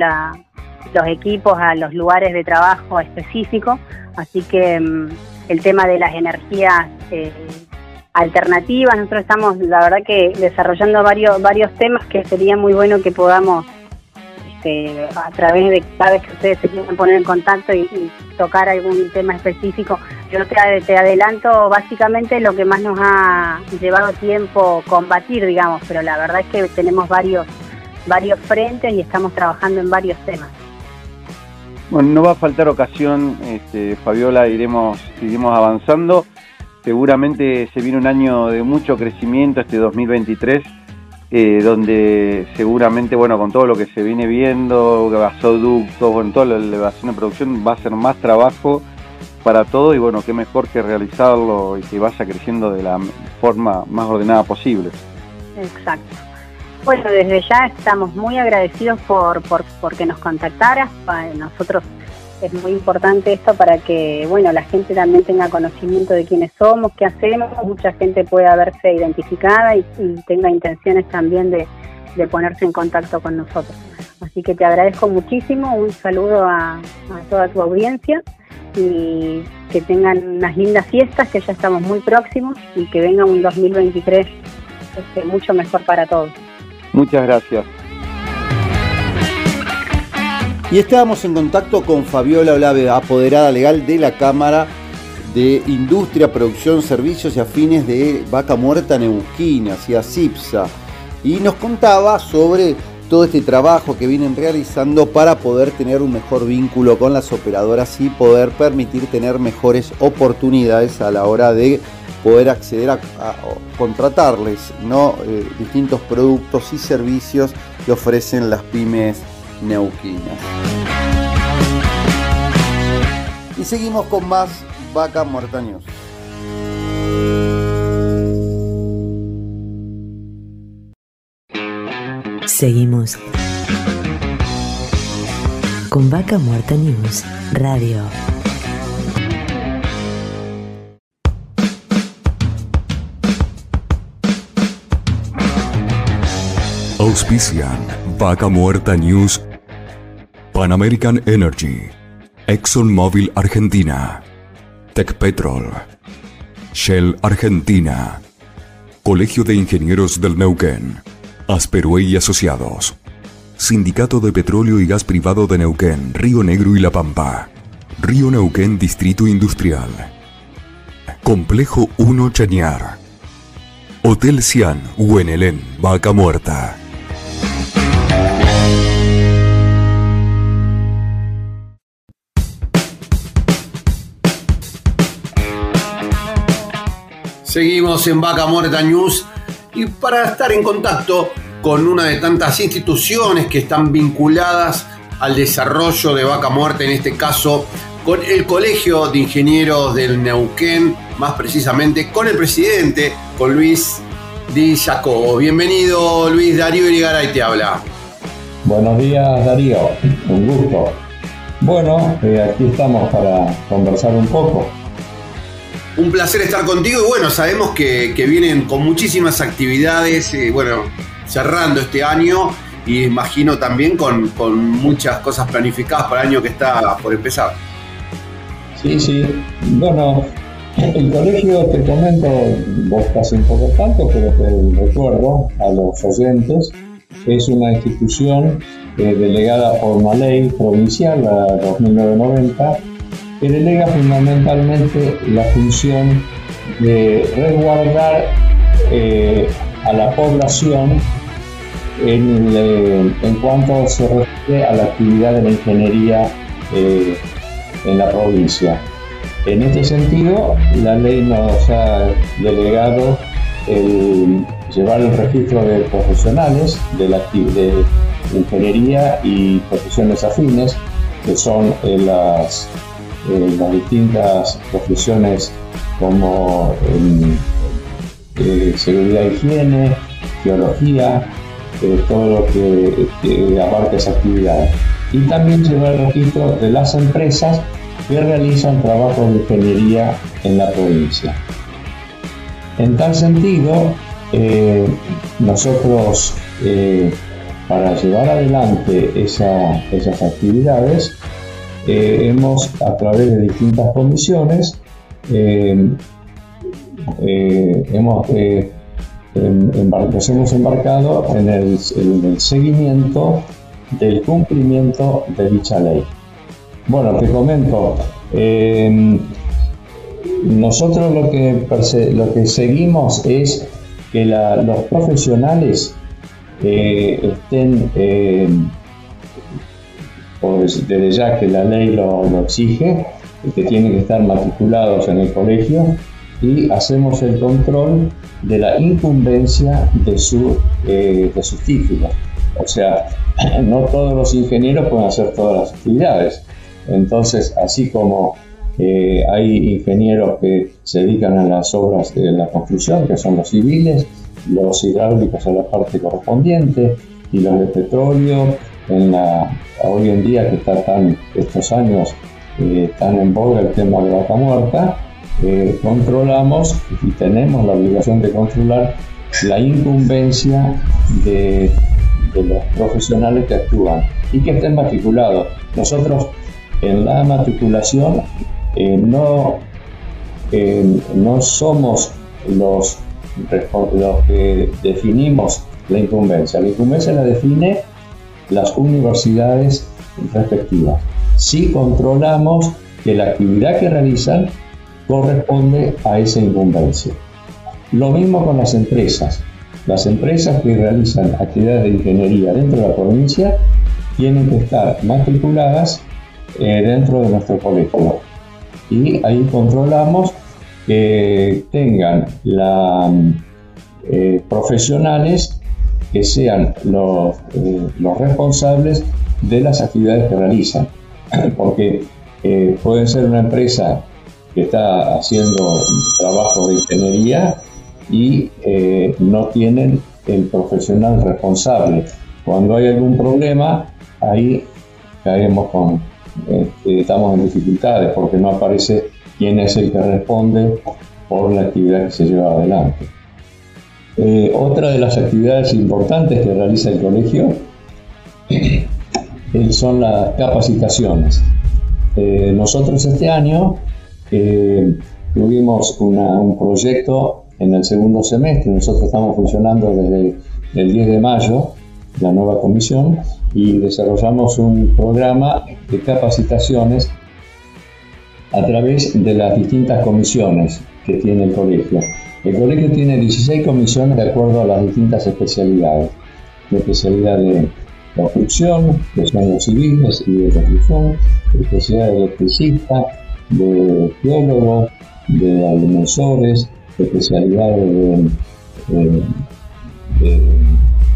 [0.93, 3.81] los equipos a los lugares de trabajo específicos.
[4.17, 5.09] Así que mm,
[5.49, 7.33] el tema de las energías eh,
[8.17, 8.97] alternativas.
[8.97, 13.67] Nosotros estamos, la verdad que desarrollando varios varios temas que sería muy bueno que podamos,
[14.57, 18.69] este, a través de cada vez que ustedes se quieran poner en contacto y, tocar
[18.69, 19.99] algún tema específico.
[20.31, 26.03] Yo te, te, adelanto básicamente lo que más nos ha llevado tiempo combatir, digamos, pero
[26.03, 27.47] la verdad es que tenemos varios
[28.07, 30.51] varios frentes y estamos trabajando en varios temas.
[31.91, 36.27] Bueno, no va a faltar ocasión, este, Fabiola, iremos, iremos avanzando
[36.87, 40.63] seguramente se viene un año de mucho crecimiento, este 2023,
[41.33, 46.57] eh, donde seguramente, bueno, con todo lo que se viene viendo, gasoductos, con toda la
[46.59, 48.83] elevación de producción, va a ser más trabajo
[49.43, 53.01] para todo y bueno, qué mejor que realizarlo y que vaya creciendo de la
[53.41, 54.91] forma más ordenada posible.
[55.61, 56.15] Exacto.
[56.85, 60.89] Bueno, desde ya estamos muy agradecidos por, por, por que nos contactaras.
[61.37, 61.83] Nosotros
[62.43, 66.93] es muy importante esto para que bueno la gente también tenga conocimiento de quiénes somos,
[66.97, 69.85] qué hacemos, mucha gente pueda verse identificada y,
[70.27, 71.67] tenga intenciones también de,
[72.31, 73.77] ponerse en contacto con nosotros.
[74.23, 76.81] Así que te agradezco muchísimo, un saludo a,
[77.29, 78.23] toda tu audiencia
[78.75, 83.43] y que tengan unas lindas fiestas, que ya estamos muy próximos y que venga un
[83.43, 84.27] 2023
[84.97, 86.31] este, mucho mejor para todos.
[86.95, 87.86] Muchas gracias.
[90.69, 94.67] Y estábamos en contacto con Fabiola Olave, apoderada legal de la Cámara
[95.33, 100.67] de Industria, Producción, Servicios y Afines de Vaca Muerta Neuquina, hacia CIPSA,
[101.23, 102.75] y nos contaba sobre
[103.09, 108.01] todo este trabajo que vienen realizando para poder tener un mejor vínculo con las operadoras
[108.01, 111.81] y poder permitir tener mejores oportunidades a la hora de
[112.25, 112.99] poder acceder a,
[113.79, 115.15] contratarles ¿no?
[115.27, 117.53] Eh, distintos productos y servicios
[117.85, 119.19] que ofrecen las pymes
[119.63, 120.39] neuquinas.
[123.59, 124.51] Y seguimos con más
[124.93, 125.85] Vaca Muerta News.
[132.47, 133.19] Seguimos
[135.91, 138.03] con Vaca Muerta News Radio.
[146.99, 147.79] Auspician
[148.19, 149.46] Vaca Muerta News
[150.57, 151.83] Pan American Energy
[152.47, 154.23] ExxonMobil Argentina
[154.95, 155.71] Petrol
[156.73, 158.23] Shell Argentina
[159.03, 161.03] Colegio de Ingenieros del Neuquén
[161.47, 162.95] Asperue y Asociados.
[163.59, 167.51] Sindicato de Petróleo y Gas Privado de Neuquén, Río Negro y La Pampa.
[168.01, 169.91] Río Neuquén Distrito Industrial.
[171.23, 172.97] Complejo 1 Chañar.
[174.03, 176.79] Hotel Cian, Huenelén, Vaca Muerta.
[187.57, 189.25] Seguimos en Vaca Muerta News
[189.75, 191.31] y para estar en contacto
[191.63, 194.87] con una de tantas instituciones que están vinculadas
[195.21, 197.65] al desarrollo de Vaca Muerta, en este caso
[198.05, 204.03] con el Colegio de Ingenieros del Neuquén, más precisamente con el presidente, con Luis
[204.55, 205.39] Di Jacobo.
[205.39, 207.81] Bienvenido Luis Darío Irigaray te habla.
[208.67, 209.93] Buenos días Darío,
[210.29, 210.93] un gusto.
[211.63, 214.69] Bueno, eh, aquí estamos para conversar un poco.
[215.97, 220.83] Un placer estar contigo y bueno, sabemos que, vienen con muchísimas actividades, eh, bueno,
[221.27, 222.51] cerrando este año
[222.85, 224.31] y imagino también con,
[224.71, 227.55] muchas cosas planificadas para el año que está por empezar.
[228.81, 229.25] Sí, sí.
[229.63, 230.27] Bueno,
[230.77, 232.29] el colegio, te comento,
[232.89, 236.71] vos casi un poco tanto, pero te recuerdo a los oyentes,
[237.27, 238.59] es una institución
[238.99, 242.79] eh, delegada por una ley provincial, la 2990,
[243.41, 246.23] que delega fundamentalmente la función
[246.81, 248.25] de resguardar
[248.91, 249.49] eh,
[249.85, 251.01] a la población
[252.05, 256.31] en, cuanto se refiere a la actividad de la ingeniería
[256.75, 257.17] eh,
[257.85, 258.81] en la provincia.
[259.47, 262.09] En este sentido, la ley nos ha
[262.43, 263.17] delegado
[263.69, 264.45] el
[264.75, 267.85] llevar el registro de profesionales de la de
[268.35, 270.77] ingeniería y profesiones afines,
[271.25, 272.69] que son eh, las
[273.29, 275.53] eh, las distintas profesiones
[275.99, 276.75] como
[278.37, 279.97] eh, seguridad e higiene,
[280.45, 281.27] geología,
[281.83, 284.69] eh, todo lo que, que abarca esa actividad.
[285.13, 287.61] Y también llevar el registro de las empresas
[288.09, 291.35] que realizan trabajos de ingeniería en la provincia.
[292.79, 293.95] En tal sentido,
[295.39, 296.35] nosotros
[297.69, 301.17] para llevar adelante esas actividades
[301.87, 304.81] eh, hemos, a través de distintas comisiones,
[305.33, 305.89] eh,
[307.21, 308.27] eh, hemos,
[310.13, 311.79] nos hemos embarcado en el,
[312.41, 313.43] seguimiento
[314.01, 316.03] del cumplimiento de dicha ley.
[316.89, 317.97] Bueno, te comento,
[320.45, 321.67] nosotros lo que,
[322.15, 323.69] lo que seguimos es
[324.11, 325.95] que los profesionales
[326.63, 327.91] estén
[330.43, 333.07] desde ya que la ley lo, exige,
[333.55, 335.97] que tienen que estar matriculados en el colegio
[336.43, 338.11] y hacemos el control
[338.43, 342.11] de la incumbencia de, su, eh, de sus títulos.
[342.59, 343.07] O sea,
[343.63, 346.43] no todos los ingenieros pueden hacer todas las actividades.
[346.89, 348.35] Entonces, así como
[348.79, 353.49] eh, hay ingenieros que se dedican a las obras de la construcción, que son los
[353.49, 354.07] civiles,
[354.51, 356.97] los hidráulicos a la parte correspondiente,
[357.33, 358.57] y los de petróleo,
[358.89, 359.51] en la,
[359.83, 362.15] hoy en día que está tan, estos años
[362.59, 364.97] eh, tan en boga el tema de vaca muerta,
[365.43, 368.95] eh, controlamos y tenemos la obligación de controlar
[369.43, 370.81] la incumbencia
[371.25, 371.71] de,
[372.33, 375.49] de los profesionales que actúan y que estén matriculados.
[375.77, 376.29] Nosotros
[376.83, 378.23] en la matriculación
[378.77, 379.59] eh, no,
[380.53, 382.13] eh, no somos
[382.49, 382.99] los,
[383.95, 386.61] los que definimos la incumbencia.
[386.61, 387.81] La incumbencia la define
[388.51, 389.87] las universidades
[390.33, 391.01] respectivas.
[391.37, 392.73] Si controlamos
[393.05, 394.49] que la actividad que realizan
[395.07, 397.13] corresponde a esa incumbencia.
[397.93, 399.41] Lo mismo con las empresas.
[399.87, 403.57] Las empresas que realizan actividades de ingeniería dentro de la provincia
[404.17, 406.01] tienen que estar matriculadas
[406.59, 408.21] eh, dentro de nuestro colegio.
[408.91, 410.33] Y ahí controlamos
[410.87, 413.13] que tengan la,
[414.11, 415.61] eh, profesionales
[416.13, 419.05] que sean los, eh, los, responsables
[419.43, 420.89] de las actividades que realizan.
[421.57, 422.05] Porque
[422.83, 424.05] puede ser una empresa
[424.55, 425.81] que está haciendo
[426.19, 427.57] trabajo de ingeniería
[428.09, 428.53] y
[429.19, 432.05] no tienen el profesional responsable.
[432.45, 433.87] Cuando hay algún problema,
[434.21, 434.65] ahí
[435.25, 436.01] caemos con,
[436.49, 440.81] este, estamos en dificultades porque no aparece quién es el que responde
[441.29, 443.07] por la actividad que se lleva adelante.
[444.19, 447.49] Eh, otra de las actividades importantes que realiza el colegio
[449.71, 451.43] son las capacitaciones.
[452.17, 453.77] Eh, nosotros este año
[454.31, 454.97] eh,
[455.35, 460.37] tuvimos un proyecto en el segundo semestre, nosotros estamos funcionando desde
[460.75, 461.73] el 10 de mayo,
[462.21, 463.19] la nueva comisión,
[463.55, 467.11] y desarrollamos un programa de capacitaciones
[468.53, 472.01] a través de las distintas comisiones que tiene el colegio.
[472.47, 476.11] El colegio tiene 16 comisiones de acuerdo a las distintas especialidades.
[476.71, 477.69] La especialidad de
[478.15, 481.17] construcción, de son civiles y de construcción,
[481.55, 483.07] la especialidad de electricista,
[483.51, 484.91] de geólogos,
[485.27, 486.69] de agrimensores,
[487.01, 488.31] especialidades de,
[488.95, 489.23] de,
[490.21, 490.43] de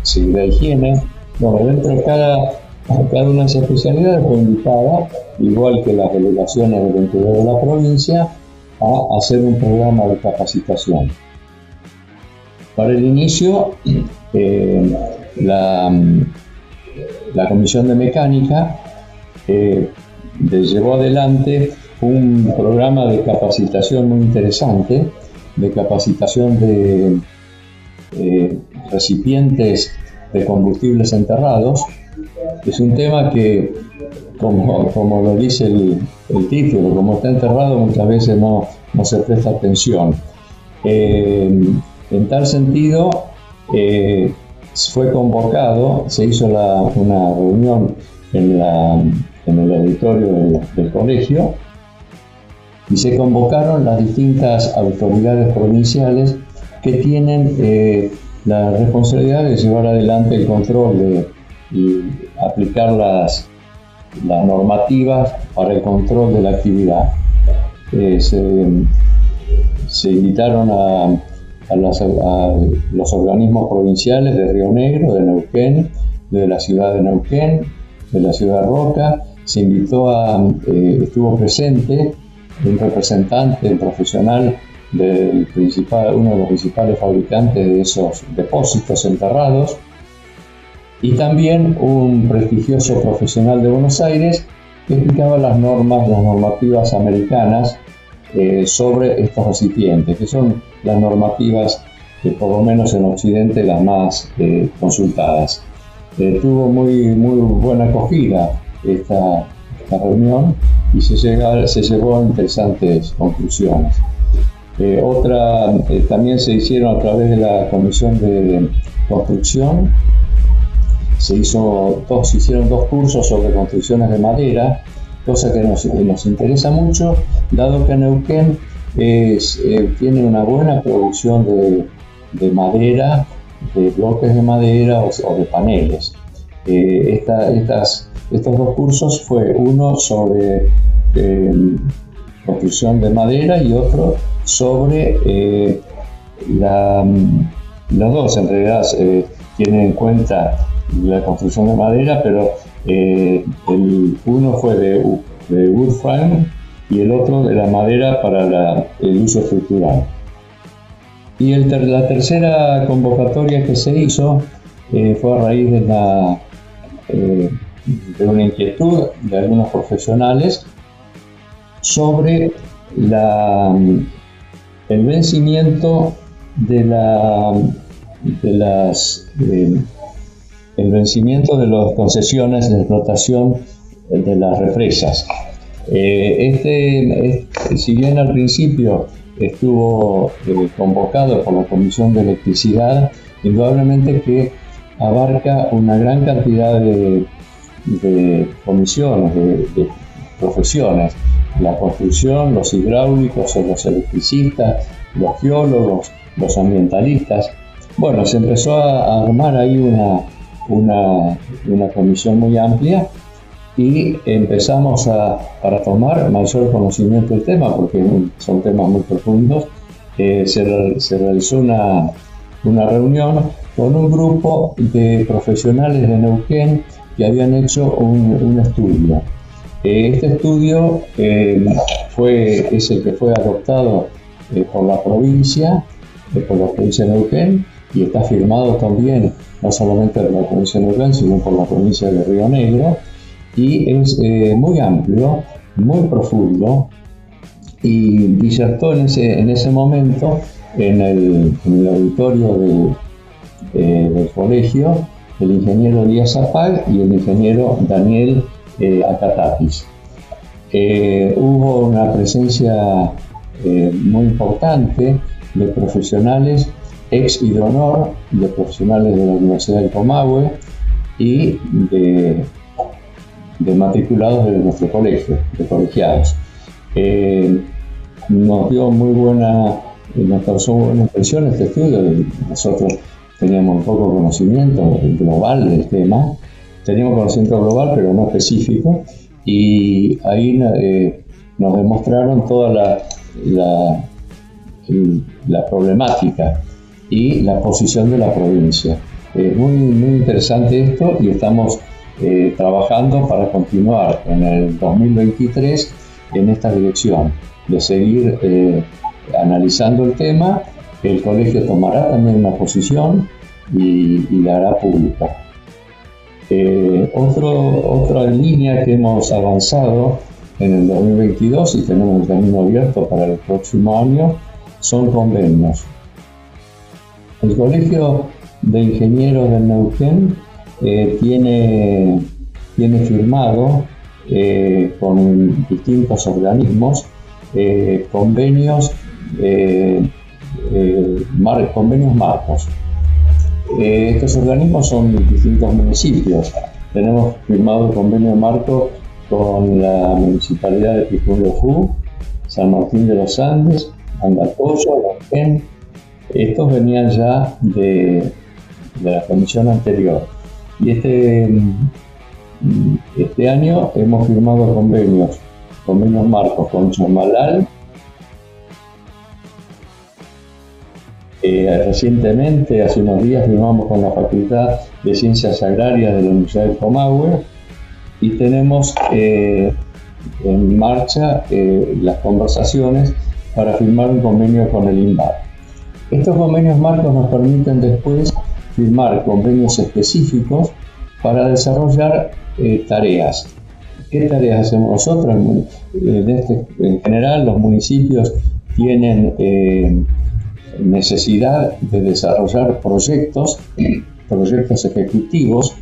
[0.02, 1.02] seguridad e higiene,
[1.38, 2.38] bueno, dentro de cada,
[2.88, 7.60] cada una de esas especialidades fue invitada, igual que las delegaciones del interior de la
[7.60, 8.28] provincia,
[8.80, 11.10] a hacer un programa de capacitación.
[12.76, 13.76] Para el inicio,
[14.32, 14.96] eh,
[15.36, 15.92] la,
[17.34, 18.76] la, Comisión de Mecánica
[19.48, 19.90] eh,
[20.40, 25.10] llevó adelante un programa de capacitación muy interesante,
[25.56, 27.18] de capacitación de
[28.16, 28.58] eh,
[28.90, 29.92] recipientes
[30.32, 31.84] de combustibles enterrados.
[32.64, 33.74] Es un tema que,
[34.40, 36.00] como, como lo dice el,
[36.48, 40.14] título, como está enterrado muchas veces no, no se presta atención.
[40.84, 41.48] Eh,
[42.10, 43.10] en tal sentido,
[43.74, 44.32] eh,
[44.92, 47.94] fue convocado, se hizo una reunión
[48.32, 48.94] en, la,
[49.46, 51.54] en el auditorio del, colegio
[52.88, 56.36] y se convocaron las distintas autoridades provinciales
[56.82, 58.10] que tienen eh,
[58.44, 61.28] la responsabilidad de llevar adelante el control de,
[61.72, 62.00] y
[62.40, 63.49] aplicar las,
[64.26, 67.12] las normativas para el control de la actividad.
[67.92, 71.20] Eh, se, invitaron a,
[72.92, 75.90] los organismos provinciales de Río Negro, de Neuquén,
[76.30, 77.62] de la ciudad de Neuquén,
[78.10, 79.22] de la ciudad Roca.
[79.44, 82.12] Se invitó a, eh, estuvo presente
[82.64, 84.56] un representante, un profesional
[84.92, 89.76] del principal, uno de los principales fabricantes de esos depósitos enterrados,
[91.02, 94.46] y también un prestigioso profesional de Buenos Aires
[94.86, 97.78] que explicaba las normas, las normativas americanas
[98.34, 101.82] eh, sobre estos recipientes, que son las normativas
[102.22, 105.62] que por lo menos en Occidente las más eh, consultadas.
[106.18, 109.46] Eh, tuvo muy, muy buena acogida esta,
[109.90, 110.54] reunión
[110.94, 113.96] y se, llega, se llegó a interesantes conclusiones.
[114.78, 118.68] Eh, otra, eh, también se hicieron a través de la Comisión de
[119.08, 119.92] Construcción,
[121.20, 124.82] se, hizo, dos, hicieron dos cursos sobre construcciones de madera,
[125.26, 127.14] cosa que nos, nos interesa mucho,
[127.50, 128.58] dado que Neuquén
[128.96, 129.38] eh,
[129.98, 131.86] tiene una buena producción de,
[132.32, 133.26] de, madera,
[133.74, 136.14] de bloques de madera o, de paneles.
[136.66, 140.70] estas, estos dos cursos fue uno sobre
[142.46, 145.80] construcción de madera y otro sobre eh,
[146.48, 147.04] la,
[147.90, 149.26] los dos en realidad eh,
[149.56, 150.66] tienen en cuenta
[151.02, 152.50] la construcción de madera, pero
[152.86, 155.18] eh, el, uno fue de,
[155.48, 156.46] de wood frame
[156.88, 160.04] y el otro de la madera para el uso estructural.
[161.38, 164.42] Y la tercera convocatoria que se hizo
[165.20, 166.38] fue a raíz de, la,
[167.08, 170.66] de una inquietud de algunos profesionales
[171.80, 172.52] sobre
[172.96, 173.74] la,
[174.88, 176.12] el vencimiento
[176.56, 177.52] de, la,
[178.42, 179.80] de las eh,
[180.80, 183.56] el vencimiento de las concesiones de explotación
[184.08, 185.26] de las represas.
[185.88, 189.06] Eh, este, si bien al principio
[189.38, 193.10] estuvo eh, convocado por la Comisión de Electricidad,
[193.42, 194.52] indudablemente que
[194.98, 197.26] abarca una gran cantidad de,
[198.64, 199.88] comisiones, de,
[200.38, 201.14] profesiones,
[201.60, 207.50] la construcción, los hidráulicos, los electricistas, los geólogos, los ambientalistas.
[207.96, 210.20] Bueno, se empezó a armar ahí una,
[210.70, 213.08] una, una comisión muy amplia
[213.76, 218.04] y empezamos a, para tomar mayor conocimiento del tema, porque
[218.38, 219.66] son temas muy profundos,
[220.18, 222.10] eh, se, se, realizó una,
[222.64, 226.84] una, reunión con un grupo de profesionales de Neuquén
[227.16, 229.22] que habían hecho un, un estudio.
[229.82, 231.64] Eh, este estudio eh,
[232.10, 234.08] fue, es el que fue adoptado
[234.72, 235.84] por la provincia,
[236.48, 237.64] por la provincia de Neuquén,
[237.94, 239.32] y está firmado también
[239.62, 242.96] no solamente por la provincia de sino por la provincia de Río Negro,
[243.56, 245.42] y es eh, muy amplio,
[245.76, 246.88] muy profundo
[247.82, 250.40] y disertó en ese, en ese momento
[250.76, 252.96] en el, auditorio
[253.74, 255.06] eh, del, colegio
[255.40, 258.44] el ingeniero Díaz Zapag y el ingeniero Daniel
[258.78, 259.86] eh, Acatatis.
[261.36, 263.12] hubo una presencia
[263.64, 265.18] muy importante
[265.54, 266.70] de profesionales
[267.10, 270.50] ex y de profesionales de la Universidad de Comahue
[271.18, 271.58] y
[271.90, 272.44] de
[273.60, 276.34] de matriculados de nuestro colegio, de colegiados.
[276.94, 277.60] Eh,
[278.28, 279.76] nos dio muy buena,
[280.14, 282.24] nos causó buena impresión este estudio.
[282.48, 282.94] Nosotros
[283.38, 286.32] teníamos poco conocimiento global del tema,
[286.84, 289.04] teníamos conocimiento global pero no específico,
[289.44, 291.24] y ahí eh,
[291.58, 292.98] nos demostraron toda la,
[293.44, 294.04] la,
[295.48, 296.62] la, problemática
[297.10, 298.98] y la posición de la provincia.
[299.34, 301.78] Es muy, muy interesante esto y estamos
[302.20, 305.94] eh, trabajando para continuar en el 2023
[306.34, 307.32] en esta dirección,
[307.68, 308.84] de seguir eh,
[309.38, 310.62] analizando el tema.
[311.02, 313.28] El colegio tomará también una posición
[313.76, 315.36] y, la hará pública.
[316.50, 320.18] Eh, otra línea que hemos avanzado
[320.58, 324.34] en el 2022 y tenemos el camino abierto para el próximo año
[324.80, 325.84] son convenios.
[327.42, 328.26] El Colegio
[328.62, 330.36] de Ingenieros del Neuquén
[330.82, 332.20] eh, tiene,
[332.76, 333.84] tiene firmado
[334.28, 337.06] eh, con distintos organismos
[337.54, 338.92] eh, convenios,
[341.74, 342.68] convenios marcos.
[343.78, 346.52] estos organismos son distintos municipios.
[346.92, 348.90] Tenemos firmado el convenio marco
[349.30, 351.18] con la Municipalidad de
[351.60, 351.90] Fu,
[352.48, 353.90] San Martín de los Andes,
[354.22, 355.62] Andatoyo, Pen.
[356.34, 358.32] Estos venían ya de,
[359.02, 360.26] la comisión anterior.
[360.78, 365.38] Y este, mm, este año hemos firmado convenios,
[365.86, 367.66] convenios marcos con Chomalal.
[371.42, 376.66] Eh, recientemente, hace unos días, firmamos con la Facultad de Ciencias Agrarias de la Universidad
[376.66, 377.40] de Comahue
[378.20, 379.72] y tenemos eh,
[380.44, 383.14] en marcha eh, las conversaciones
[383.54, 385.49] para firmar un convenio con el INVAR.
[386.10, 388.34] Estos convenios marcos nos permiten después
[388.74, 390.72] firmar convenios específicos
[391.22, 393.46] para desarrollar eh, tareas.
[394.10, 395.36] ¿Qué tareas hacemos nosotros?
[395.94, 398.32] Este, en general, los municipios
[398.74, 400.02] tienen eh,
[400.80, 403.60] necesidad de desarrollar proyectos,
[404.28, 405.76] proyectos ejecutivos,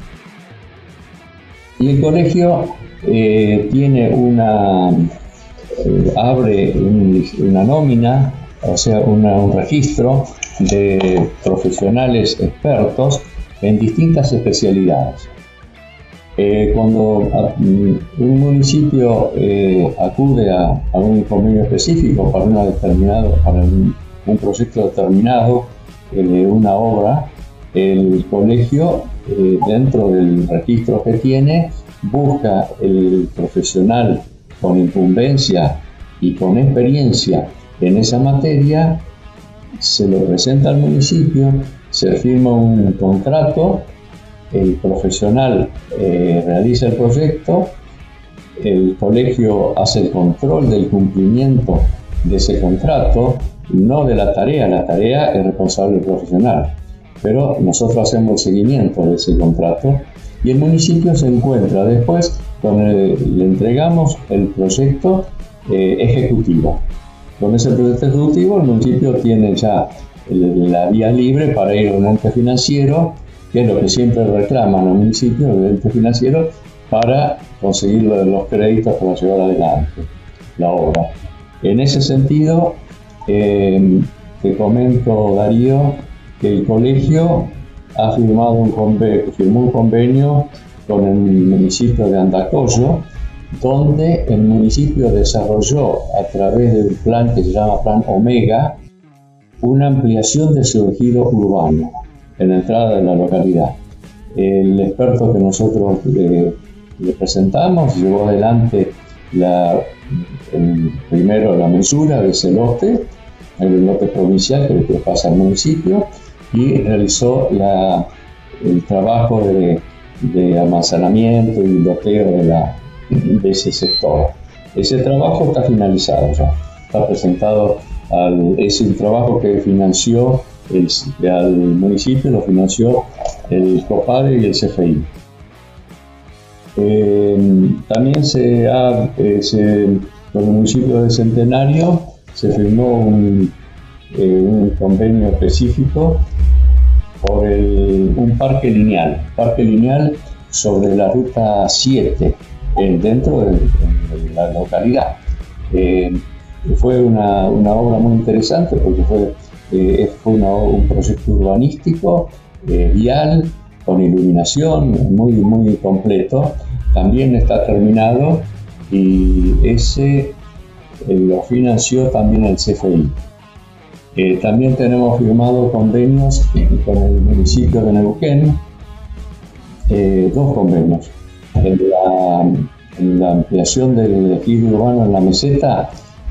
[1.79, 2.65] y el colegio
[3.07, 4.89] eh, tiene una,
[6.17, 10.25] abre una nómina, o sea, un registro
[10.59, 13.21] de profesionales expertos
[13.63, 15.29] en distintas especialidades.
[16.41, 23.35] Eh, cuando ah, mm, un municipio eh, acude a, un convenio específico para, una determinado,
[23.45, 23.95] para un,
[24.41, 25.65] proyecto determinado
[26.13, 27.27] de eh, una obra,
[27.75, 29.05] el colegio,
[29.67, 31.71] dentro del registro que tiene,
[32.03, 34.23] busca el profesional
[34.61, 35.81] con incumbencia
[36.21, 37.49] y con experiencia
[37.81, 39.01] en esa materia
[39.79, 41.53] se lo presenta al municipio,
[41.91, 43.83] se firma un contrato,
[44.53, 45.69] el profesional
[45.99, 47.69] eh, realiza el proyecto,
[48.65, 51.81] el colegio hace el control del cumplimiento
[52.25, 53.37] de ese contrato,
[53.71, 56.75] no de la tarea, la tarea es responsable del profesional,
[57.23, 60.01] pero nosotros hacemos el seguimiento de ese contrato
[60.43, 65.27] y el municipio se encuentra después con le entregamos el proyecto
[65.71, 66.81] eh, ejecutivo.
[67.41, 69.89] Con ese proyecto ejecutivo el municipio tiene ya
[70.31, 73.15] la vía libre para ir a un ente financiero
[73.53, 76.51] que es lo que siempre reclaman los municipios, el ente financiero,
[76.91, 80.03] para conseguir los créditos para llevar adelante
[80.59, 81.11] la obra.
[81.63, 82.75] En ese sentido,
[83.27, 84.01] eh,
[84.43, 85.95] te comento, Darío,
[86.41, 87.47] que el colegio
[87.97, 90.47] ha firmado un convenio, firmó un convenio
[90.87, 93.01] con el municipio de Andacoyo,
[93.63, 98.77] donde el municipio desarrolló a través de un plan que se llama Plan Omega
[99.63, 101.91] una ampliación de su ejido urbano
[102.39, 103.71] en la entrada de la localidad.
[104.37, 106.53] El experto que nosotros le,
[107.19, 108.93] presentamos llevó adelante
[109.33, 109.81] la,
[111.11, 113.05] primero la mensura de ese lote,
[113.59, 116.07] el lote provincial que le pasa al municipio,
[116.53, 119.81] y realizó el trabajo de,
[120.59, 122.77] almacenamiento y loteo de, la,
[123.11, 124.29] de ese sector.
[124.75, 126.53] Ese trabajo está finalizado ya,
[126.87, 127.79] está presentado,
[128.11, 133.05] al, es el trabajo que financió el, municipio, lo financió
[133.51, 135.05] el COPADE y el CFI.
[136.77, 139.99] Eh, también se ha, eh,
[140.33, 142.03] con el municipio de Centenario
[142.35, 143.53] se firmó un,
[144.17, 146.21] eh, un convenio específico
[147.21, 150.15] por un parque lineal, parque lineal
[150.51, 152.33] sobre la ruta 7,
[152.79, 153.59] dentro de,
[154.35, 155.17] la localidad.
[155.73, 156.13] Eh,
[156.77, 159.35] fue una, obra muy interesante porque fue,
[159.73, 162.29] eh, fue un proyecto urbanístico,
[162.67, 163.45] eh, vial,
[163.85, 166.53] con iluminación, muy, muy completo.
[166.95, 168.41] También está terminado
[168.91, 170.33] y ese
[171.07, 173.11] lo financió también el CFI.
[174.17, 176.45] Eh, también tenemos firmado convenios
[176.85, 178.59] con el municipio de Neuquén,
[179.91, 181.09] eh, dos convenios.
[181.65, 185.91] En la, ampliación del ejido urbano en la meseta,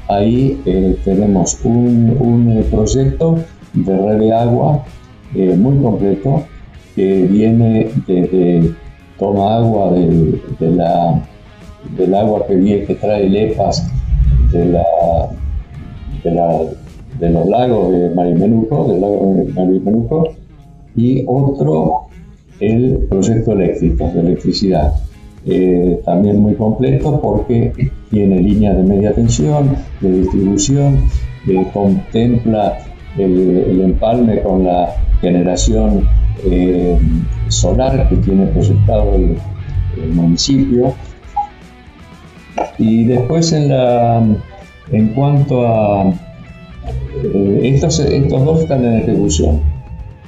[0.10, 3.38] ahí eh, tenemos un, proyecto
[3.74, 4.84] de red de agua
[5.34, 6.44] muy completo
[6.96, 8.74] que viene desde
[9.20, 11.22] toma agua de, la,
[11.98, 13.88] del agua que, viene, que trae el EPAS
[14.52, 14.84] de la,
[16.24, 16.60] de la
[17.20, 20.30] de los lagos de Marimenuco, del lago de Marimenuco,
[20.96, 22.08] y otro
[22.60, 24.94] el proyecto eléctrico de electricidad.
[25.50, 27.72] Eh, también muy completo porque
[28.12, 31.00] tiene líneas de media tensión, de distribución,
[31.74, 32.78] contempla
[33.18, 36.08] el, empalme con la generación
[36.46, 36.98] eh,
[37.48, 39.38] solar que tiene proyectado el,
[40.14, 40.94] municipio.
[42.78, 44.24] Y después en, la,
[44.92, 46.14] en cuanto a
[47.24, 49.60] eh, estos, estos dos están en ejecución,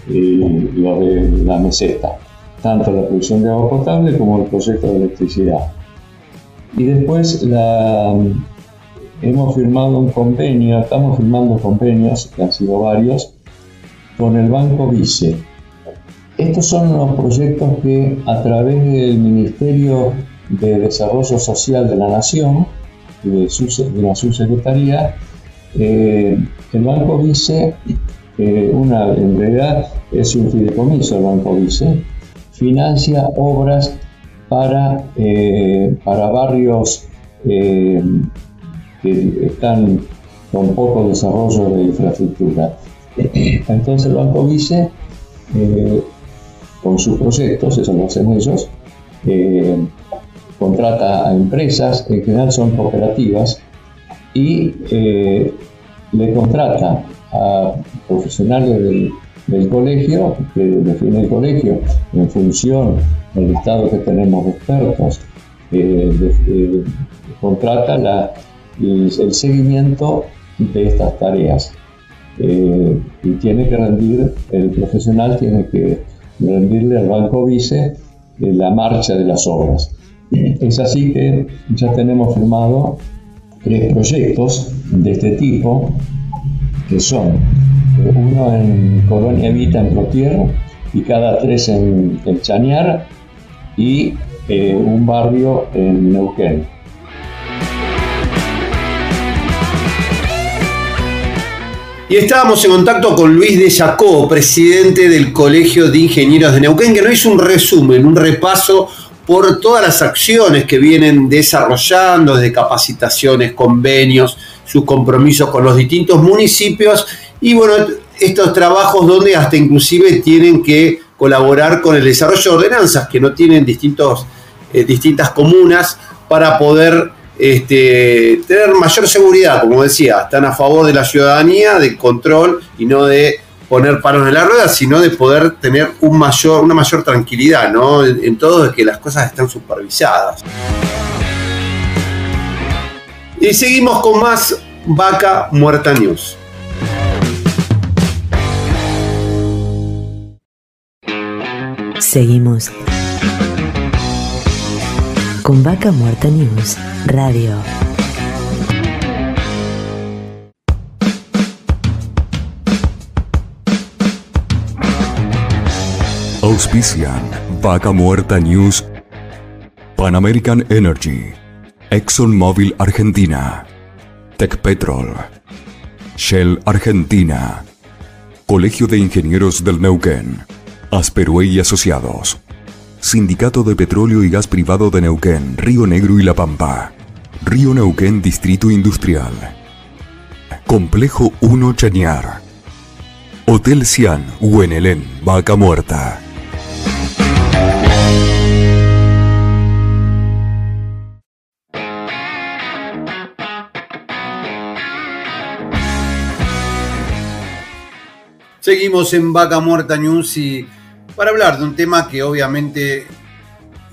[0.10, 2.18] eh, lo de la meseta,
[2.62, 5.72] tanto la producción de agua potable como el proyecto de electricidad.
[6.78, 7.46] Y después
[9.22, 13.34] hemos firmado un convenio, estamos firmando convenios, que han sido varios,
[14.18, 15.38] con el Banco Vice.
[16.38, 20.14] Estos son los proyectos que a través del Ministerio
[20.50, 22.66] de Desarrollo Social de la Nación
[23.24, 25.16] de, de la subsecretaría
[25.76, 26.38] eh,
[26.74, 27.76] el Banco Vice,
[28.38, 32.04] eh, una, en realidad es un fideicomiso el Banco Vice,
[32.60, 33.96] financia obras
[34.50, 37.06] para, eh, para barrios
[37.44, 38.04] que
[39.44, 40.02] están
[40.52, 42.78] con poco desarrollo de infraestructura.
[43.16, 44.90] Entonces el Banco Vice,
[46.84, 48.70] con sus proyectos, eso lo hacen ellos,
[50.60, 53.62] contrata a empresas, en general son cooperativas,
[54.34, 55.54] y eh,
[56.12, 57.74] le contrata a
[58.08, 59.12] profesionales del,
[59.70, 61.82] colegio, que define el colegio
[62.14, 62.96] en función
[63.34, 65.20] del estado que tenemos de expertos,
[65.72, 66.84] eh, eh,
[67.42, 68.34] contrata
[68.82, 70.26] el, seguimiento
[70.58, 71.72] de estas tareas.
[72.40, 76.02] y tiene que rendir, el profesional tiene que
[76.40, 77.98] rendirle al Banco Vice
[78.40, 79.92] la marcha de las obras.
[80.32, 82.98] Es así que ya tenemos firmado
[83.64, 85.90] tres proyectos de este tipo,
[86.88, 87.34] que son
[88.16, 90.40] uno en Colonia Vita, en Plotier,
[90.94, 93.08] y cada tres en, el Chañar,
[93.78, 94.14] y
[94.48, 96.66] eh, un barrio en Neuquén.
[102.10, 106.92] Y estábamos en contacto con Luis de Jacob, presidente del Colegio de Ingenieros de Neuquén,
[106.92, 108.90] que nos hizo un resumen, un repaso
[109.28, 114.36] por todas las acciones que vienen desarrollando, de capacitaciones, convenios,
[114.66, 117.06] sus compromisos con los distintos municipios
[117.42, 117.74] y bueno,
[118.20, 123.34] estos trabajos donde hasta inclusive tienen que colaborar con el desarrollo de ordenanzas que no
[123.34, 124.26] tienen distintos,
[124.74, 130.94] eh, distintas comunas para poder este, tener mayor seguridad, como decía, están a favor de
[130.94, 135.52] la ciudadanía, del control y no de poner palos en la rueda, sino de poder
[135.58, 138.04] tener un mayor, una mayor tranquilidad, ¿no?
[138.06, 140.42] En, todo de que las cosas están supervisadas.
[143.40, 146.39] Y seguimos con más Vaca Muerta News.
[152.10, 152.72] Seguimos
[155.44, 157.56] con Vaca Muerta News Radio.
[166.42, 167.22] Auspician
[167.62, 168.84] Vaca Muerta News,
[169.96, 171.32] Pan American Energy,
[171.92, 173.68] ExxonMobil Argentina,
[174.64, 175.14] Petrol,
[176.18, 177.64] Shell Argentina,
[178.48, 180.40] Colegio de Ingenieros del Neuquén,
[180.92, 182.40] Asperue y Asociados,
[183.00, 186.94] Sindicato de Petróleo y Gas Privado de Neuquén, Río Negro y La Pampa,
[187.44, 189.32] Río Neuquén Distrito Industrial,
[190.66, 192.42] Complejo 1 Chañar,
[193.46, 196.22] Hotel Cian, Huenelén, Vaca Muerta.
[208.60, 210.68] Seguimos en Vaca Muerta News y
[211.20, 213.06] para hablar de un tema que obviamente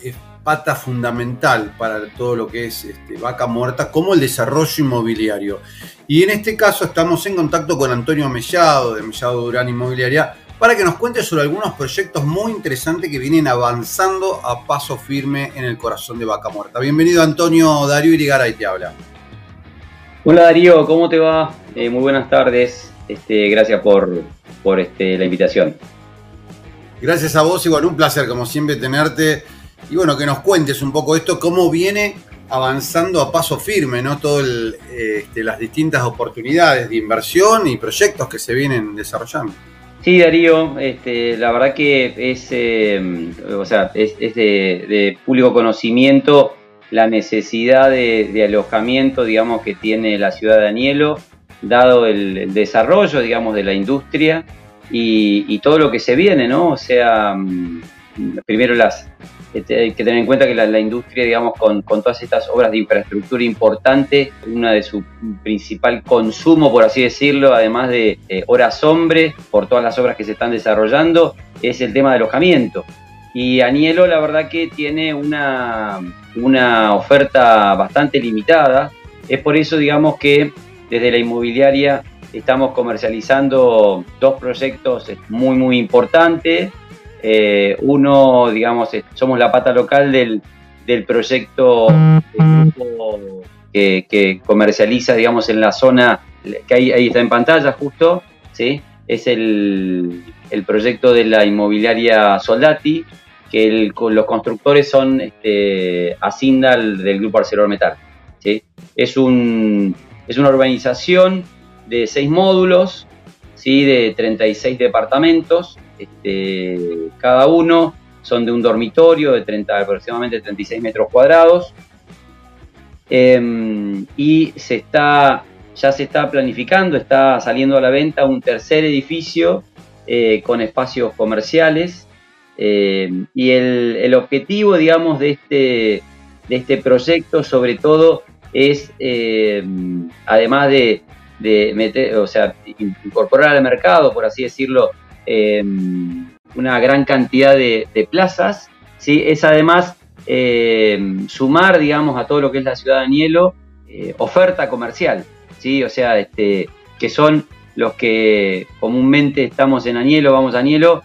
[0.00, 0.14] es
[0.44, 5.58] pata fundamental para todo lo que es este, Vaca Muerta, como el desarrollo inmobiliario.
[6.06, 10.76] Y en este caso estamos en contacto con Antonio Mellado, de Mellado Durán Inmobiliaria, para
[10.76, 15.64] que nos cuente sobre algunos proyectos muy interesantes que vienen avanzando a paso firme en
[15.64, 16.78] el corazón de Vaca Muerta.
[16.78, 18.92] Bienvenido Antonio Darío Irigaray te habla.
[20.22, 21.52] Hola Darío, ¿cómo te va?
[21.74, 22.92] Eh, muy buenas tardes.
[23.08, 24.22] Este, gracias por,
[24.78, 25.74] este, la invitación.
[27.00, 29.44] Gracias a vos, igual un placer como siempre tenerte
[29.90, 32.16] y bueno, que nos cuentes un poco esto, cómo viene
[32.48, 34.18] avanzando a paso firme, ¿no?
[34.18, 34.46] Todas
[34.92, 39.52] este, las distintas oportunidades de inversión y proyectos que se vienen desarrollando.
[40.02, 46.54] Sí, Darío, este, la verdad que es, eh, o sea, es, de, público conocimiento
[46.92, 51.18] la necesidad de, alojamiento, digamos, que tiene la ciudad de Anielo
[51.62, 54.44] dado el, desarrollo, digamos, de la industria
[54.90, 56.70] y, todo lo que se viene, ¿no?
[56.70, 57.82] O sea, mm,
[58.44, 59.08] primero las
[59.54, 63.42] hay que tener en cuenta que la, industria, digamos, con, todas estas obras de infraestructura
[63.42, 65.02] importante, una de su
[65.42, 68.18] principal consumo, por así decirlo, además de
[68.48, 72.84] horas hombre, por todas las obras que se están desarrollando, es el tema de alojamiento.
[73.34, 76.00] Y Anielo, la verdad que tiene una,
[76.36, 78.90] una oferta bastante limitada.
[79.28, 80.52] Es por eso, digamos, que
[80.88, 82.02] desde la inmobiliaria
[82.38, 86.70] estamos comercializando dos proyectos muy, muy importantes.
[87.22, 90.42] Eh, uno, digamos, somos la pata local del,
[91.04, 91.88] proyecto
[93.72, 96.20] que, comercializa, digamos, en la zona
[96.66, 98.22] que ahí, está en pantalla justo,
[98.52, 98.80] ¿sí?
[99.08, 100.22] Es el,
[100.66, 103.04] proyecto de la inmobiliaria Soldati,
[103.50, 107.94] que los constructores son este, Asindal del grupo ArcelorMettal.
[108.38, 108.62] ¿sí?
[108.94, 109.94] Es un
[110.28, 111.44] es una urbanización
[111.86, 113.06] de seis módulos,
[113.54, 113.84] ¿sí?
[113.84, 121.08] de 36 departamentos, este, cada uno son de un dormitorio de 30, aproximadamente 36 metros
[121.10, 121.72] cuadrados.
[123.08, 125.44] Em, y se está,
[125.76, 129.62] ya se está planificando, está saliendo a la venta un tercer edificio
[130.06, 132.08] eh, con espacios comerciales.
[132.58, 136.02] Em, y el, el, objetivo, digamos, de este,
[136.48, 139.62] de este proyecto, sobre todo, es, eh,
[140.24, 141.02] además de,
[141.40, 144.90] meter, o sea, incorporar al mercado, por así decirlo,
[145.26, 145.62] eh,
[146.54, 149.22] una gran cantidad de, plazas, ¿sí?
[149.26, 153.54] es además eh, sumar, digamos, a todo lo que es la ciudad de Anielo,
[154.18, 155.24] oferta comercial,
[155.58, 155.82] ¿sí?
[155.82, 156.68] o sea, este,
[156.98, 161.02] que son los que comúnmente estamos en Anielo, vamos a Anielo,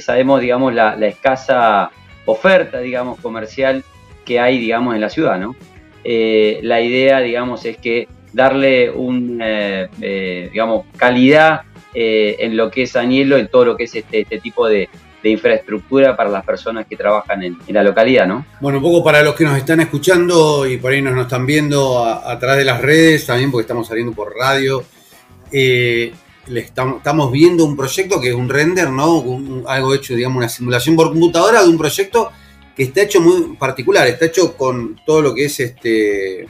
[0.00, 1.90] sabemos, digamos, la, la escasa
[2.26, 3.84] oferta, digamos, comercial
[4.24, 5.56] que hay, digamos, en la ciudad, ¿no?
[6.04, 11.62] Eh, la idea, digamos, es que darle un, eh, eh, digamos, calidad
[11.94, 14.88] en lo que es Añelo, en todo lo que es este, este tipo de,
[15.24, 18.46] infraestructura para las personas que trabajan en, la localidad, ¿no?
[18.60, 22.02] Bueno, un poco para los que nos están escuchando y por ahí nos, están viendo
[22.02, 24.84] a, través de las redes, también porque estamos saliendo por radio,
[25.50, 29.64] le estamos, viendo un proyecto que es un render, ¿no?
[29.66, 32.30] algo hecho, digamos, una simulación por computadora de un proyecto
[32.78, 36.46] que está hecho muy particular, está hecho con todo lo que es este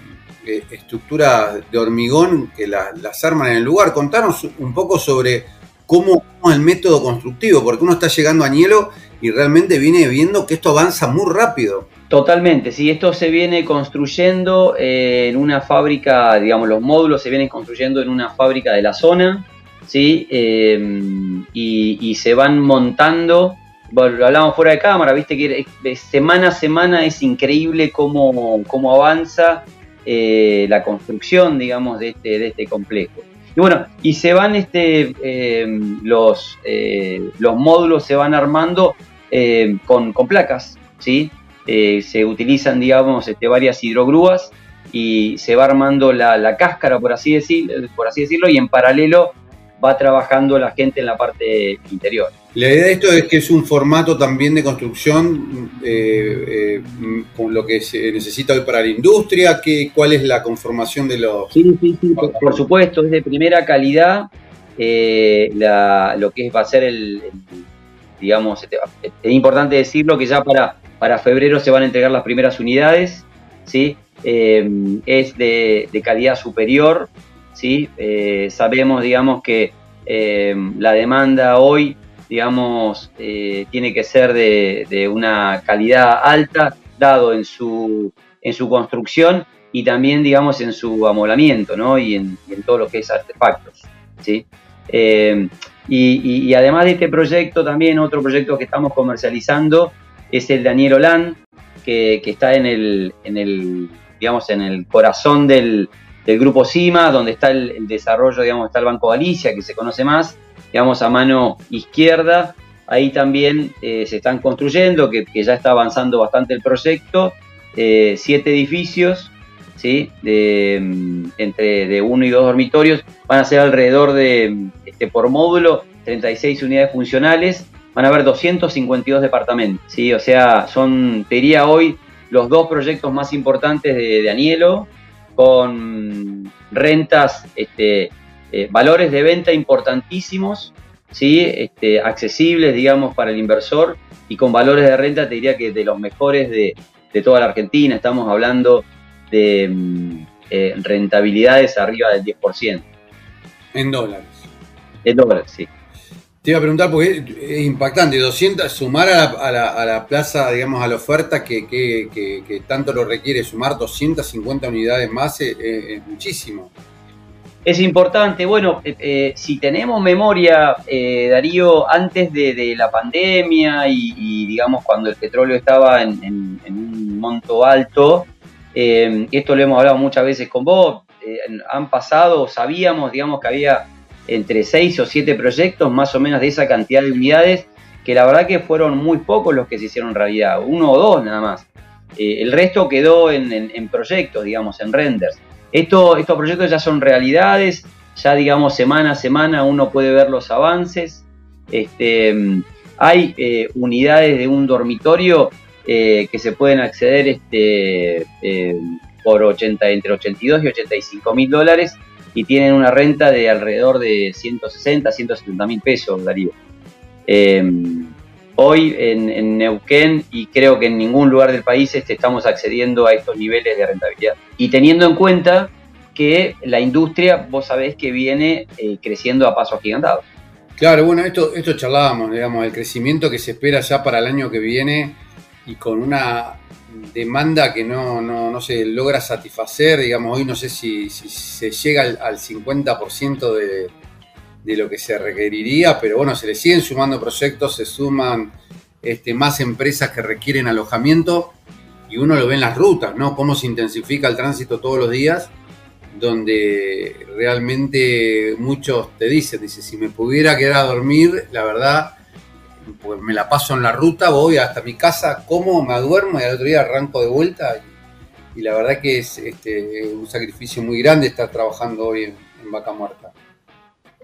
[0.49, 3.93] eh, estructura de hormigón que las arman en el lugar.
[3.93, 5.45] Contanos un poco sobre
[5.85, 8.89] cómo, es el método constructivo, porque uno está llegando a Nielo
[9.21, 11.89] y realmente viene viendo que esto avanza muy rápido.
[12.09, 18.01] Totalmente, sí, esto se viene construyendo en una fábrica, digamos, los módulos se vienen construyendo
[18.01, 19.45] en una fábrica de la zona,
[19.87, 20.27] ¿sí?
[21.53, 23.55] y, se van montando,
[23.93, 29.65] lo hablamos fuera de cámara, viste que semana a semana es increíble cómo, cómo avanza
[30.69, 33.21] la construcción, digamos, de este, de este complejo.
[33.57, 35.13] Y bueno, y se van este,
[36.03, 36.59] los,
[37.39, 38.95] los módulos se van armando
[39.87, 41.31] con, con placas, ¿sí?
[41.71, 44.51] Eh, se utilizan, digamos, este, varias hidrogrúas
[44.91, 49.33] y se va armando la, cáscara, por así, decir, por así decirlo, y en paralelo
[49.85, 52.29] va trabajando la gente en la parte interior.
[52.59, 56.83] La idea de esto es que es un formato también de construcción eh, eh,
[57.37, 59.61] con lo que se necesita hoy para la industria.
[59.63, 61.53] ¿qué, ¿Cuál es la conformación de los...?
[61.53, 61.77] Sí,
[62.41, 64.25] por, supuesto, es de primera calidad
[64.77, 67.23] lo que va a ser el,
[68.21, 68.77] digamos, este,
[69.23, 73.25] es importante decirlo que ya para para febrero se van a entregar las primeras unidades,
[73.65, 73.97] ¿sí?
[74.25, 74.69] Eh,
[75.07, 77.09] es de, calidad superior,
[77.55, 77.89] ¿sí?
[77.97, 79.73] Eh, sabemos, digamos, que
[80.07, 81.97] eh, la demanda hoy,
[82.29, 88.13] digamos, tiene que ser de, una calidad alta, dado en su,
[88.43, 91.99] en su construcción y también, digamos, en su amolamiento, ¿no?
[91.99, 93.83] Y en, todo lo que es artefactos,
[94.21, 94.47] ¿sí?
[95.89, 99.93] y, además de este proyecto, también otro proyecto que estamos comercializando
[100.31, 101.37] es el Daniel Olan,
[101.85, 103.89] que, está en el, en el,
[104.21, 105.89] digamos, en el corazón del,
[106.27, 110.37] grupo CIMA, donde está el, desarrollo, digamos, está el Banco Galicia, que se conoce más,
[110.73, 112.55] digamos, a mano izquierda.
[112.87, 117.33] Ahí también eh, se están construyendo, que, ya está avanzando bastante el proyecto,
[117.77, 119.31] eh, siete edificios,
[119.77, 120.11] ¿sí?
[120.23, 125.29] De, mm, entre de uno y dos dormitorios, van a ser alrededor de, este, por
[125.29, 127.67] módulo, 36 unidades funcionales
[127.99, 130.13] van a haber 252 departamentos, ¿sí?
[130.13, 131.99] O sea, son, te diría hoy,
[132.31, 134.85] los dos proyectos más importantes de, de
[135.35, 138.11] con rentas, este,
[138.53, 140.73] eh, valores de venta importantísimos,
[141.11, 141.41] ¿sí?
[141.41, 143.97] Este, accesibles, digamos, para el inversor
[144.29, 146.75] y con valores de renta, te diría que de los mejores de,
[147.25, 148.85] toda la Argentina, estamos hablando
[149.33, 152.81] de mm, eh, rentabilidades arriba del 10%.
[153.75, 154.27] En dólares.
[155.05, 155.67] En dólares, sí.
[156.43, 160.97] Te iba a preguntar porque es impactante, 200, sumar a la, plaza, digamos, a la
[160.97, 166.71] oferta que, tanto lo requiere, sumar 250 unidades más es, muchísimo.
[167.69, 174.47] Es importante, bueno, eh, eh, si tenemos memoria, eh, Darío, antes de, la pandemia y,
[174.47, 178.25] digamos cuando el petróleo estaba en, un monto alto,
[178.75, 181.03] esto lo hemos hablado muchas veces con vos,
[181.69, 183.85] han pasado, sabíamos, digamos, que había
[184.27, 187.67] entre 6 o 7 proyectos, más o menos de esa cantidad de unidades,
[188.03, 191.23] que la verdad que fueron muy pocos los que se hicieron realidad, uno o dos
[191.23, 191.67] nada más.
[192.17, 195.39] Eh, el resto quedó en, proyectos, digamos, en renders.
[195.73, 197.85] Esto, estos proyectos ya son realidades,
[198.17, 201.25] ya digamos semana a semana uno puede ver los avances.
[201.71, 202.35] Este,
[202.97, 205.51] hay eh, unidades de un dormitorio
[205.87, 208.27] eh, que se pueden acceder este,
[209.23, 211.95] por 80, entre 82 y 85 mil dólares
[212.35, 216.51] y tienen una renta de alrededor de 160, 170 mil pesos, Darío.
[218.61, 223.13] Hoy en, Neuquén y creo que en ningún lugar del país este, estamos accediendo a
[223.13, 224.35] estos niveles de rentabilidad.
[224.57, 225.71] Y teniendo en cuenta
[226.13, 230.25] que la industria, vos sabés que viene eh, creciendo a pasos agigantados.
[230.75, 234.51] Claro, bueno, esto, esto charlábamos, digamos, el crecimiento que se espera ya para el año
[234.51, 235.15] que viene
[235.67, 236.55] y con una
[237.15, 242.39] demanda que no, no, se logra satisfacer, digamos, hoy no sé si, se llega al,
[242.39, 243.87] 50% de,
[244.69, 248.53] de, lo que se requeriría, pero bueno, se le siguen sumando proyectos, se suman
[249.03, 251.53] este, más empresas que requieren alojamiento
[252.11, 253.35] y uno lo ve en las rutas, ¿no?
[253.35, 255.49] Cómo se intensifica el tránsito todos los días,
[256.19, 262.19] donde realmente muchos te dicen, dice, si me pudiera quedar a dormir, la verdad
[263.03, 266.45] pues me la paso en la ruta, voy hasta mi casa, como, me duermo y
[266.45, 267.83] al otro día arranco de vuelta.
[268.55, 272.93] Y, la verdad que es este, un sacrificio muy grande estar trabajando hoy en, Vaca
[272.93, 273.28] Muerta.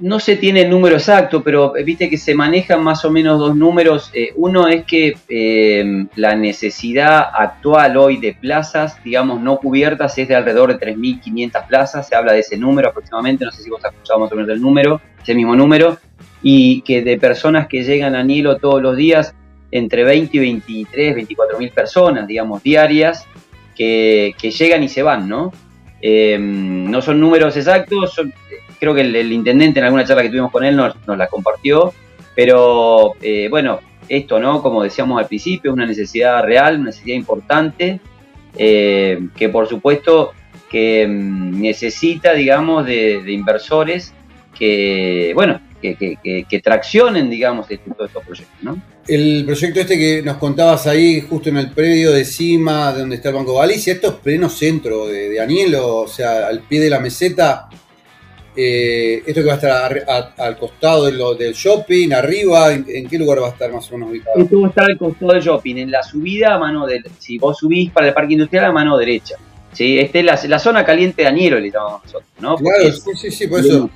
[0.01, 3.39] No se tiene el número exacto, pero eh, viste que se manejan más o menos
[3.39, 4.11] dos números.
[4.13, 10.27] Eh, uno es que eh, la necesidad actual hoy de plazas, digamos, no cubiertas es
[10.27, 12.09] de alrededor de 3.500 plazas.
[12.09, 13.45] Se habla de ese número aproximadamente.
[13.45, 15.97] No sé si vos escuchado más o menos el número, ese mismo número
[16.43, 19.33] y que de personas que llegan a Nilo todos los días,
[19.71, 23.27] entre 20 y 23, 24 mil personas, digamos, diarias,
[23.75, 25.53] que, llegan y se van, ¿no?
[26.03, 28.21] No son números exactos,
[28.85, 31.93] creo que el, intendente en alguna charla que tuvimos con él nos, la compartió,
[32.35, 34.63] pero eh, bueno, esto, ¿no?
[34.63, 38.01] Como decíamos al principio, es una necesidad real, una necesidad importante,
[38.57, 40.33] eh, que por supuesto
[40.71, 44.13] que mm, necesita, digamos, de, de inversores
[44.55, 45.61] que bueno,
[45.93, 48.81] que, traccionen, digamos, este, todos estos proyectos, ¿no?
[49.07, 53.29] El proyecto este que nos contabas ahí, justo en el predio de cima, donde está
[53.29, 56.91] el Banco Galicia, esto es pleno centro de, de Anielo, o sea, al pie de
[56.91, 57.69] la meseta.
[58.57, 63.49] Eh, esto que va a estar al costado del shopping, arriba, ¿en, qué lugar va
[63.49, 64.41] a estar más o menos ubicado?
[64.41, 67.39] Esto va a estar al costado del shopping, en la subida a mano de, si
[67.39, 69.37] vos subís para el parque industrial a mano derecha.
[69.73, 69.99] ¿sí?
[69.99, 72.57] Este es la, zona caliente de Anielo, le llamamos nosotros, ¿no?
[72.57, 73.91] claro, sí, sí, sí, por eso.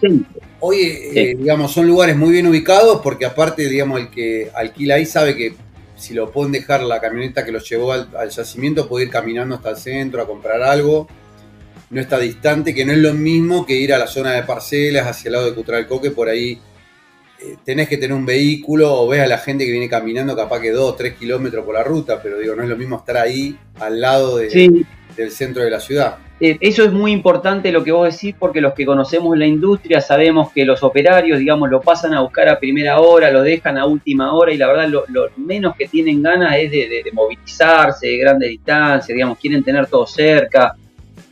[0.60, 5.06] Oye, eh, digamos, son lugares muy bien ubicados porque aparte, digamos, el que alquila ahí
[5.06, 5.54] sabe que
[5.98, 9.70] si lo pueden dejar la camioneta que los llevó al, yacimiento, puede ir caminando hasta
[9.70, 11.08] el centro a comprar algo.
[11.90, 15.06] No está distante, que no es lo mismo que ir a la zona de parcelas
[15.06, 16.58] hacia el lado de Cutralcoque, por ahí
[17.40, 20.60] eh, tenés que tener un vehículo o ves a la gente que viene caminando capaz
[20.60, 23.56] que 2, 3 kilómetros por la ruta, pero digo, no es lo mismo estar ahí
[23.78, 24.84] al lado de,
[25.16, 26.16] del centro de la ciudad.
[26.40, 30.00] Eh, eso es muy importante lo que vos decís porque los que conocemos la industria
[30.00, 33.86] sabemos que los operarios, digamos, lo pasan a buscar a primera hora, lo dejan a
[33.86, 38.50] última hora y la verdad lo, menos que tienen ganas es de, movilizarse, de grandes
[38.50, 40.76] distancias, digamos, quieren tener todo cerca,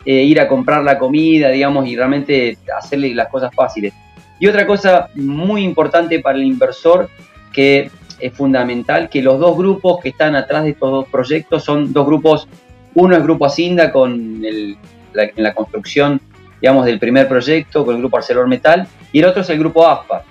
[0.06, 3.92] eh, ir a comprar la comida, digamos, y realmente hacerle las cosas fáciles.
[4.38, 7.10] Y otra cosa muy importante para el inversor
[7.52, 7.90] que
[8.20, 12.06] es fundamental, que los dos grupos que están atrás de estos dos proyectos son dos
[12.06, 12.48] grupos
[12.94, 16.18] uno es Grupo Asinda con la, en la construcción,
[16.60, 20.22] digamos, del primer proyecto con el Grupo ArcelorMettal y el otro es el Grupo ASPA,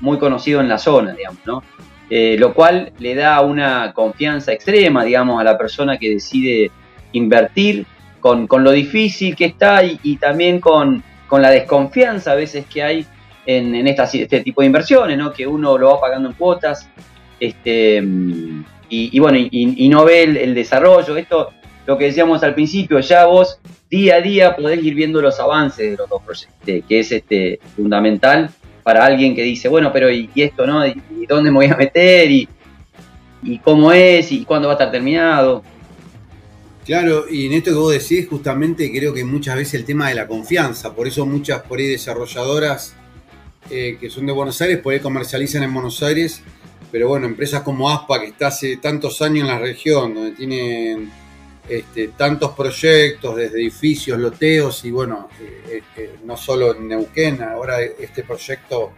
[0.00, 1.62] muy conocido en la zona, digamos, ¿no?
[2.08, 6.70] Eh, lo cual le da una confianza extrema, digamos, a la persona que decide
[7.12, 7.86] invertir
[8.24, 13.06] con, lo difícil que está y, también con, la desconfianza a veces que hay
[13.44, 15.30] en, este tipo de inversiones, ¿no?
[15.30, 16.88] Que uno lo va pagando en cuotas
[17.38, 18.02] este,
[18.88, 21.16] y, bueno, y, no ve el, desarrollo.
[21.18, 21.50] Esto
[21.86, 23.60] lo que decíamos al principio, ya vos
[23.90, 27.60] día a día podés ir viendo los avances de los dos proyectos, que es este,
[27.76, 28.48] fundamental
[28.82, 30.86] para alguien que dice, bueno, pero ¿y, esto no?
[30.86, 30.94] ¿Y,
[31.28, 32.30] dónde me voy a meter?
[32.30, 32.48] ¿Y,
[33.42, 34.32] ¿Y cómo es?
[34.32, 35.62] ¿Y cuándo va a estar terminado?
[36.84, 40.14] Claro, y en esto que vos decís, justamente creo que muchas veces el tema de
[40.14, 42.94] la confianza, por eso muchas por ahí desarrolladoras
[43.70, 46.42] eh, que son de Buenos Aires, por ahí comercializan en Buenos Aires,
[46.92, 51.10] pero bueno, empresas como ASPA, que está hace tantos años en la región, donde tienen
[51.66, 57.80] este, tantos proyectos, desde edificios, loteos y bueno, eh, eh, no solo en Neuquén, ahora
[57.80, 58.92] este proyecto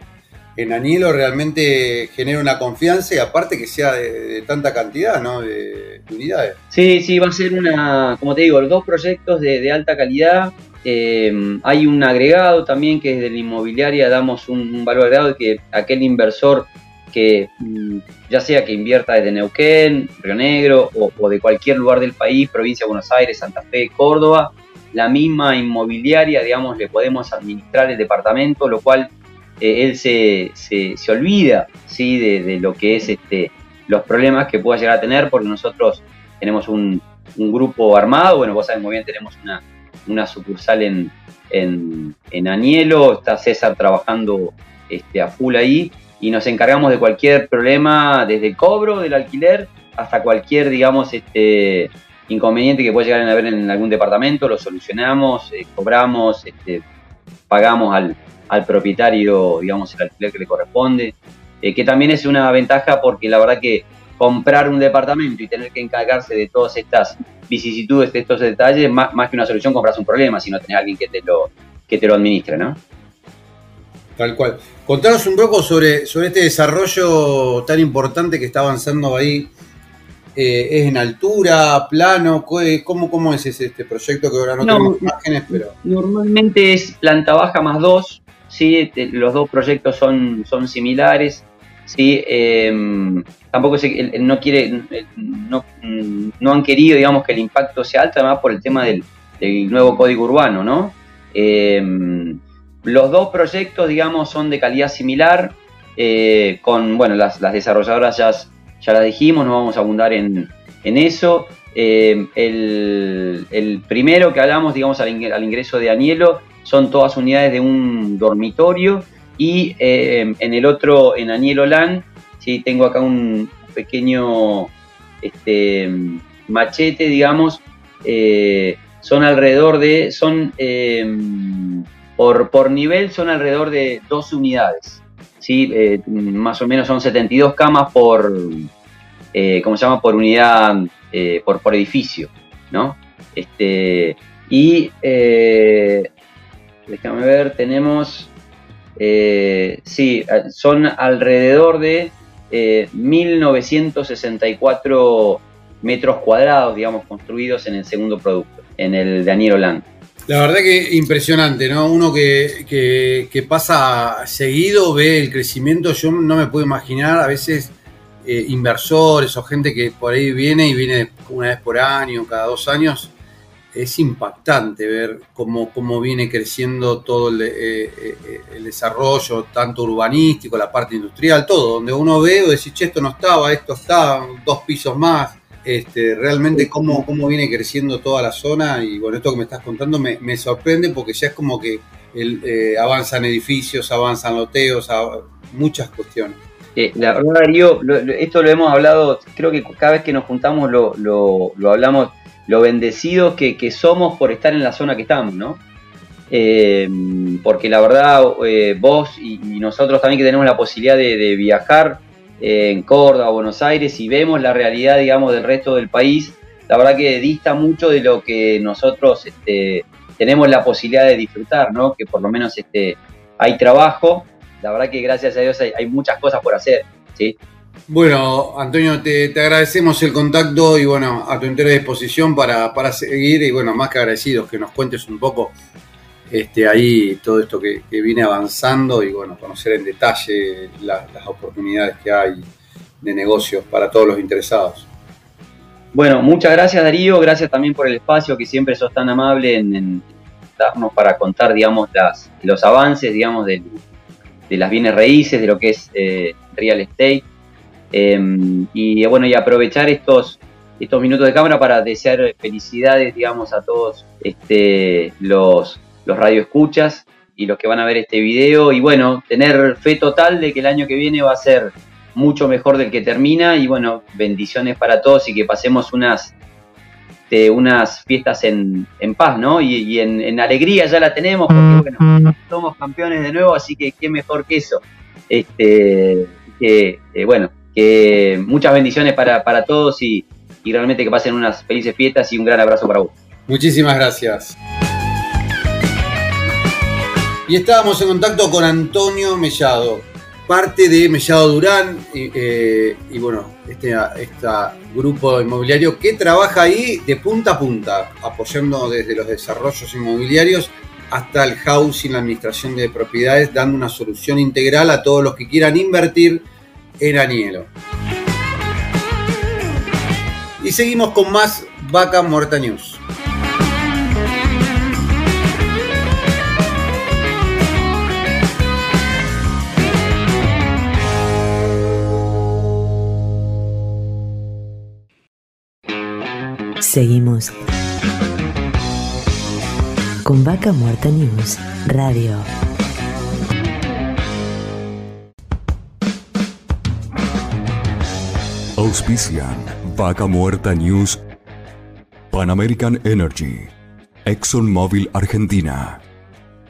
[0.57, 5.41] en Anielo realmente genera una confianza y aparte que sea de, tanta cantidad ¿no?
[5.41, 6.55] de, unidades.
[6.69, 10.51] Sí, sí, va a ser una, como te digo, dos proyectos de, alta calidad.
[10.83, 15.35] Eh, hay un agregado también que desde la inmobiliaria damos un, un valor agregado de
[15.35, 16.65] que aquel inversor
[17.11, 17.99] que mm,
[18.29, 22.85] ya sea que invierta desde Neuquén, Río Negro o, de cualquier lugar del país, provincia
[22.85, 24.51] de Buenos Aires, Santa Fe, Córdoba,
[24.93, 29.09] la misma inmobiliaria, digamos, le podemos administrar el departamento, lo cual
[29.59, 32.19] eh, él se, se, olvida ¿sí?
[32.19, 33.51] De, lo que es este,
[33.87, 36.03] los problemas que pueda llegar a tener, porque nosotros
[36.39, 37.01] tenemos un,
[37.35, 39.61] grupo armado, bueno, vos sabés muy bien, tenemos una,
[40.07, 41.11] una sucursal en,
[41.49, 44.53] en, en Anielo, está César trabajando
[44.89, 49.67] este, a full ahí, y nos encargamos de cualquier problema, desde el cobro del alquiler
[49.95, 51.89] hasta cualquier, digamos, este,
[52.29, 56.81] inconveniente que pueda llegar a haber en algún departamento, lo solucionamos, eh, cobramos, este,
[57.47, 61.15] pagamos al, propietario, digamos, el alquiler que le corresponde,
[61.61, 63.83] eh, que también es una ventaja porque la verdad que
[64.17, 67.17] comprar un departamento y tener que encargarse de todas estas
[67.49, 70.77] vicisitudes, de estos detalles, más, más que una solución, compras un problema si no tenés
[70.77, 71.49] alguien que te lo,
[71.87, 72.75] que te lo administre, ¿no?
[74.17, 74.57] Tal cual.
[74.85, 79.47] Contanos un poco sobre, sobre este desarrollo tan importante que está avanzando ahí.
[80.39, 82.45] Eh, ¿Es en altura, plano?
[82.45, 85.43] ¿Cómo, cómo es este proyecto que ahora no, tenemos imágenes?
[85.49, 85.73] Pero...
[85.83, 88.21] Normalmente es planta baja más dos.
[88.47, 88.91] ¿sí?
[89.13, 91.43] Los dos proyectos son, son similares.
[91.85, 92.23] ¿sí?
[92.27, 94.83] Em, tampoco se, no, quiere,
[95.15, 95.65] no,
[96.39, 99.03] no, han querido digamos, que el impacto sea alto, además por el tema del,
[99.39, 100.63] del nuevo código urbano.
[100.63, 100.93] ¿no?
[101.33, 102.39] Em,
[102.83, 105.51] los dos proyectos, digamos, son de calidad similar,
[105.95, 108.31] eh, con, bueno, las, desarrolladoras ya,
[108.81, 110.49] ya las dijimos, no vamos a abundar en,
[110.83, 111.47] eso.
[111.75, 118.17] Eh, el, primero que hablamos, digamos, al, ingreso de Anielo, son todas unidades de un
[118.17, 119.03] dormitorio
[119.37, 122.03] y eh, en el otro, en Anielo LAN,
[122.39, 122.61] ¿sí?
[122.63, 124.67] tengo acá un pequeño
[125.21, 125.89] este,
[126.47, 127.61] machete, digamos,
[129.01, 130.53] son alrededor de, son
[132.17, 135.01] por, por nivel son alrededor de dos unidades.
[135.47, 135.71] ¿Sí?
[135.73, 138.33] Eh, más o menos son 72 camas por,
[139.33, 140.01] eh, ¿cómo se llama?
[140.01, 140.75] Por unidad,
[141.09, 142.27] eh, por, por edificio.
[142.69, 142.97] ¿no?
[143.33, 144.17] Este,
[144.49, 144.91] y
[146.85, 148.29] déjame ver, tenemos
[149.83, 152.11] sí, son alrededor de
[152.51, 155.39] 1.964
[155.81, 159.81] metros cuadrados, digamos, construidos en el segundo producto, en el Daniel Holland.
[160.27, 161.89] La verdad que impresionante, ¿no?
[161.89, 167.71] Uno que, pasa seguido, ve el crecimiento, yo no me puedo imaginar a veces
[168.25, 172.47] eh, inversores o gente que por ahí viene y viene una vez por año, cada
[172.47, 173.09] dos años,
[173.73, 180.69] es impactante ver cómo, cómo viene creciendo todo el, eh, eh, desarrollo, tanto urbanístico, la
[180.69, 184.59] parte industrial, todo, donde uno ve o decís, che, esto no estaba, esto está, dos
[184.67, 185.37] pisos más,
[185.67, 189.61] este, realmente cómo, cómo viene creciendo toda la zona y bueno, esto que me estás
[189.61, 191.81] contando me, sorprende porque ya es como que
[192.15, 194.89] eh, avanzan edificios, avanzan loteos,
[195.51, 196.37] muchas cuestiones.
[196.73, 197.81] Eh, la verdad, Darío,
[198.17, 202.11] esto lo hemos hablado, creo que cada vez que nos juntamos lo, lo, hablamos,
[202.47, 205.57] lo bendecidos que, somos por estar en la zona que estamos, ¿no?
[206.31, 206.87] Eh,
[207.43, 208.23] porque la verdad,
[208.79, 212.06] vos y, nosotros también que tenemos la posibilidad de viajar,
[212.39, 216.33] en Córdoba, Buenos Aires, y vemos la realidad, digamos, del resto del país,
[216.67, 219.85] la verdad que dista mucho de lo que nosotros este,
[220.17, 221.93] tenemos la posibilidad de disfrutar, ¿no?
[221.93, 222.97] Que por lo menos este,
[223.37, 224.25] hay trabajo,
[224.61, 226.83] la verdad que gracias a Dios hay, muchas cosas por hacer,
[227.13, 227.37] ¿sí?
[227.87, 233.43] Bueno, Antonio, te, agradecemos el contacto y bueno, a tu entera disposición para, para seguir
[233.43, 235.51] y bueno, más que agradecidos que nos cuentes un poco
[236.31, 242.11] este, ahí todo esto que, viene avanzando y bueno, conocer en detalle las oportunidades que
[242.11, 242.41] hay
[243.01, 244.87] de negocios para todos los interesados.
[245.93, 250.01] Bueno, muchas gracias Darío, gracias también por el espacio que siempre sos tan amable en,
[250.57, 253.61] darnos para contar, digamos, las, los avances, digamos, de,
[254.49, 257.23] las bienes raíces, de lo que es eh, real estate.
[257.91, 260.39] Em, y bueno, y aprovechar estos,
[260.79, 267.05] estos minutos de cámara para desear felicidades, digamos, a todos este, los los radioescuchas
[267.35, 268.71] y los que van a ver este video.
[268.71, 271.71] Y bueno, tener fe total de que el año que viene va a ser
[272.15, 273.55] mucho mejor del que termina.
[273.57, 276.33] Y bueno, bendiciones para todos y que pasemos unas,
[277.23, 279.61] este, unas fiestas en, paz, ¿no?
[279.61, 284.09] Y, en, alegría ya la tenemos porque bueno, somos campeones de nuevo, así que qué
[284.09, 284.81] mejor que eso.
[285.29, 286.25] Este,
[286.57, 290.25] que, bueno, que muchas bendiciones para, todos y,
[290.63, 293.11] y realmente que pasen unas felices fiestas y un gran abrazo para vos.
[293.45, 294.57] Muchísimas gracias.
[297.49, 300.01] Y estábamos en contacto con Antonio Mellado,
[300.45, 304.47] parte de Mellado Durán, y, eh, bueno, este, este,
[304.93, 310.69] grupo inmobiliario que trabaja ahí de punta a punta, apoyando desde los desarrollos inmobiliarios
[311.09, 315.47] hasta el housing, la administración de propiedades, dando una solución integral a todos los que
[315.47, 316.43] quieran invertir
[316.99, 317.65] en Anielo.
[320.65, 322.96] Y seguimos con más Vaca Muerta News.
[336.97, 337.51] Seguimos
[340.23, 342.35] con Vaca Muerta News Radio.
[348.77, 349.55] Auspician
[349.95, 351.21] Vaca Muerta News,
[352.31, 353.67] Pan American Energy,
[354.25, 356.01] ExxonMobil Argentina,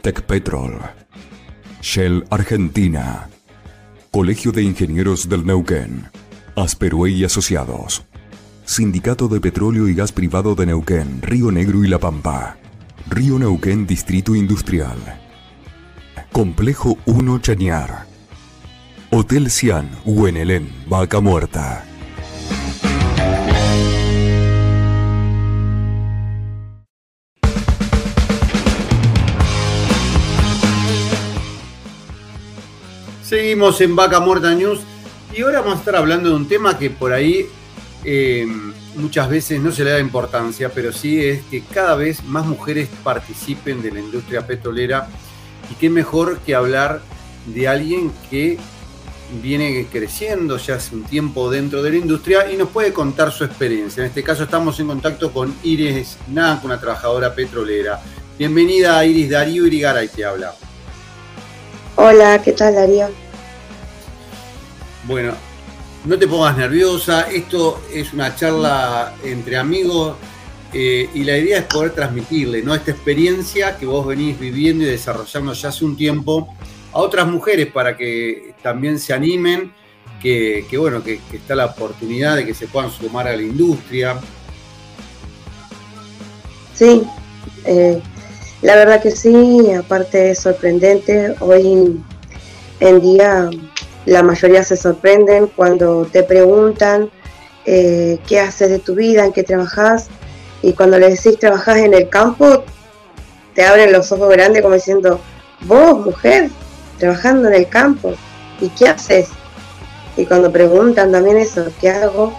[0.01, 0.77] Petrol,
[1.81, 3.29] Shell Argentina,
[4.11, 6.09] Colegio de Ingenieros del Neuquén,
[6.57, 8.03] Asperue y Asociados.
[8.67, 12.57] Sindicato de Petróleo y Gas Privado de Neuquén, Río Negro y La Pampa.
[13.09, 14.97] Río Neuquén Distrito Industrial.
[16.33, 18.05] Complejo 1 Chañar.
[19.09, 21.85] Hotel Cian, Huenelén, Vaca Muerta.
[33.23, 34.81] Seguimos en Vaca Muerta News
[35.35, 37.47] y ahora vamos a estar hablando de un tema que por ahí
[38.03, 38.47] eh,
[38.95, 42.89] muchas veces no se le da importancia, pero sí es que cada vez más mujeres
[43.03, 45.07] participen de la industria petrolera
[45.71, 47.01] y qué mejor que hablar
[47.47, 48.57] de alguien que
[49.41, 53.43] viene creciendo ya hace un tiempo dentro de la industria y nos puede contar su
[53.43, 54.01] experiencia.
[54.01, 57.99] En este caso estamos en contacto con Iris Nank, una trabajadora petrolera.
[58.37, 60.53] Bienvenida a Iris Darío Irigaray te habla.
[61.95, 63.09] Hola, ¿qué tal Darío?
[65.03, 65.33] Bueno,
[66.05, 70.15] no te pongas nerviosa, esto es una charla entre amigos
[70.73, 72.75] eh, y la idea es poder transmitirle ¿no?
[72.75, 76.53] esta experiencia que vos venís viviendo y desarrollando ya hace un tiempo
[76.93, 79.71] a otras mujeres para que también se animen,
[80.21, 84.19] que, bueno, que, está la oportunidad de que se puedan sumar a la industria.
[86.73, 87.03] Sí,
[87.65, 88.01] eh,
[88.61, 92.01] la verdad que sí, aparte es sorprendente, hoy
[92.79, 93.49] en día
[94.07, 97.09] la mayoría se sorprenden cuando te preguntan
[97.65, 100.07] eh, qué haces de tu vida, en qué trabajas,
[100.61, 102.63] y cuando le decís trabajas en el campo,
[103.53, 105.19] te abren los ojos grandes como diciendo,
[105.65, 106.49] vos, mujer,
[106.97, 108.13] trabajando en el campo,
[108.61, 109.27] ¿y qué haces?
[110.15, 112.33] Y cuando preguntan también eso, ¿qué hago?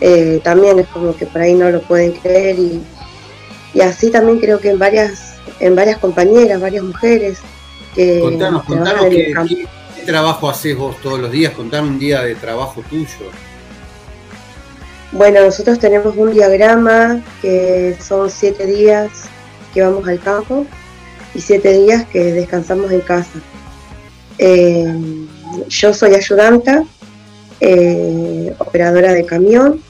[0.00, 2.82] Eh, también es como que por ahí no lo pueden creer y,
[3.82, 7.38] así también creo que en varias, en varias compañeras, varias mujeres
[7.94, 8.20] que...
[8.20, 9.66] Contanos, contanos qué,
[10.02, 13.30] trabajo haces vos todos los días, contanos un día de trabajo tuyo.
[15.12, 19.10] Bueno, nosotros tenemos un diagrama que son siete días
[19.74, 20.66] que vamos al campo
[21.34, 23.40] y siete días que descansamos en casa.
[24.38, 25.26] Eh,
[25.68, 26.84] yo soy ayudanta,
[27.60, 29.82] eh, operadora de camión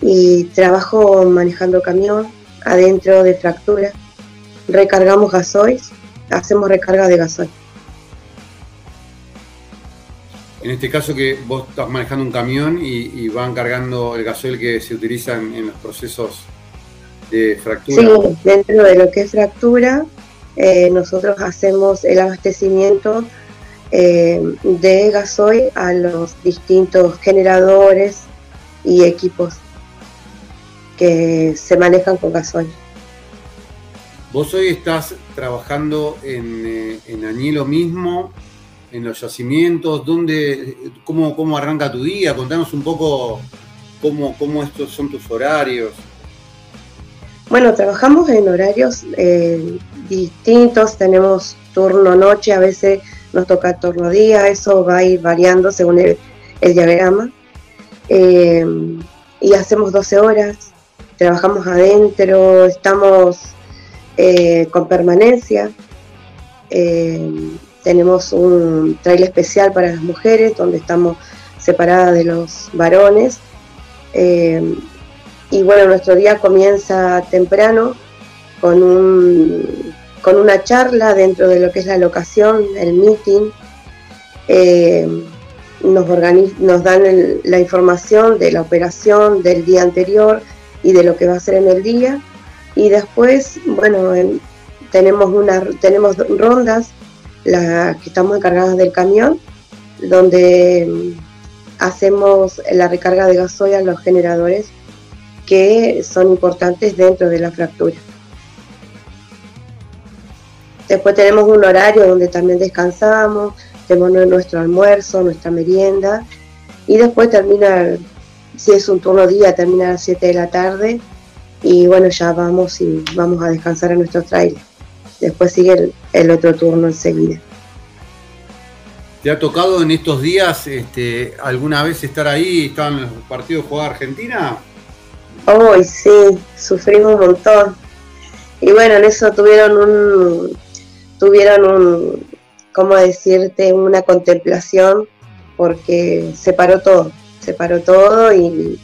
[0.00, 2.26] y trabajo manejando camión
[2.64, 3.92] adentro de fractura.
[4.68, 5.80] Recargamos gasoil,
[6.30, 7.50] hacemos recarga de gasoil.
[10.62, 14.80] En este caso que vos estás manejando un camión y, van cargando el gasoil que
[14.80, 16.40] se utiliza en, los procesos
[17.30, 18.00] de fractura.
[18.00, 20.04] Sí, dentro de lo que es fractura,
[20.56, 23.24] eh, nosotros hacemos el abastecimiento
[23.90, 28.20] eh, de gasoil a los distintos generadores
[28.84, 29.54] y equipos
[30.96, 32.68] que se manejan con gasoil.
[34.32, 38.32] Vos hoy estás trabajando en, eh, en Añelo mismo
[38.92, 40.04] en los yacimientos?
[40.04, 42.36] ¿Dónde, cómo, cómo arranca tu día?
[42.36, 43.40] Contanos un poco
[44.00, 45.92] cómo, cómo estos son tus horarios.
[47.48, 49.78] Bueno, trabajamos en horarios eh,
[50.08, 53.00] distintos, tenemos turno noche, a veces
[53.32, 56.16] nos toca turno día, eso va a ir variando según el,
[56.60, 57.30] diagrama.
[58.08, 58.64] Eh,
[59.40, 60.72] y hacemos 12 horas,
[61.16, 63.40] trabajamos adentro, estamos
[64.16, 65.70] eh, con permanencia.
[67.82, 71.16] Tenemos un trailer especial para las mujeres, donde estamos
[71.58, 73.38] separadas de los varones.
[74.14, 74.76] Eh,
[75.50, 77.94] y bueno, nuestro día comienza temprano
[78.60, 83.50] con, un, con una charla dentro de lo que es la locación, el meeting.
[84.48, 85.06] Eh,
[85.82, 86.06] nos,
[86.58, 87.02] nos dan
[87.44, 90.42] la información de la operación del día anterior
[90.82, 92.20] y de lo que va a ser en el día.
[92.74, 94.12] Y después, bueno,
[94.90, 96.90] tenemos, una, tenemos rondas
[97.44, 99.38] la, que estamos encargadas del camión,
[100.00, 101.18] donde mm,
[101.78, 104.66] hacemos la recarga de gasoil a los generadores
[105.46, 107.96] que son importantes dentro de la fractura.
[110.88, 113.54] Después tenemos un horario donde también descansamos,
[113.88, 116.24] tenemos nuestro almuerzo, nuestra merienda
[116.86, 117.96] y después termina,
[118.56, 121.00] si es un turno día, termina a las 7 de la tarde
[121.62, 124.71] y bueno, ya vamos y vamos a descansar en nuestro trailer
[125.26, 127.40] después sigue el, otro turno enseguida.
[129.22, 132.66] ¿Te ha tocado en estos días este, alguna vez estar ahí?
[132.66, 134.58] ¿Estaban en los partidos de Argentina?
[135.46, 136.10] Hoy sí,
[136.58, 137.76] sufrimos un montón.
[138.60, 140.58] Y bueno, en eso tuvieron un,
[141.20, 142.26] tuvieron un,
[142.72, 143.72] ¿cómo decirte?
[143.72, 145.08] Una contemplación
[145.56, 148.80] porque se paró todo, se paró todo y,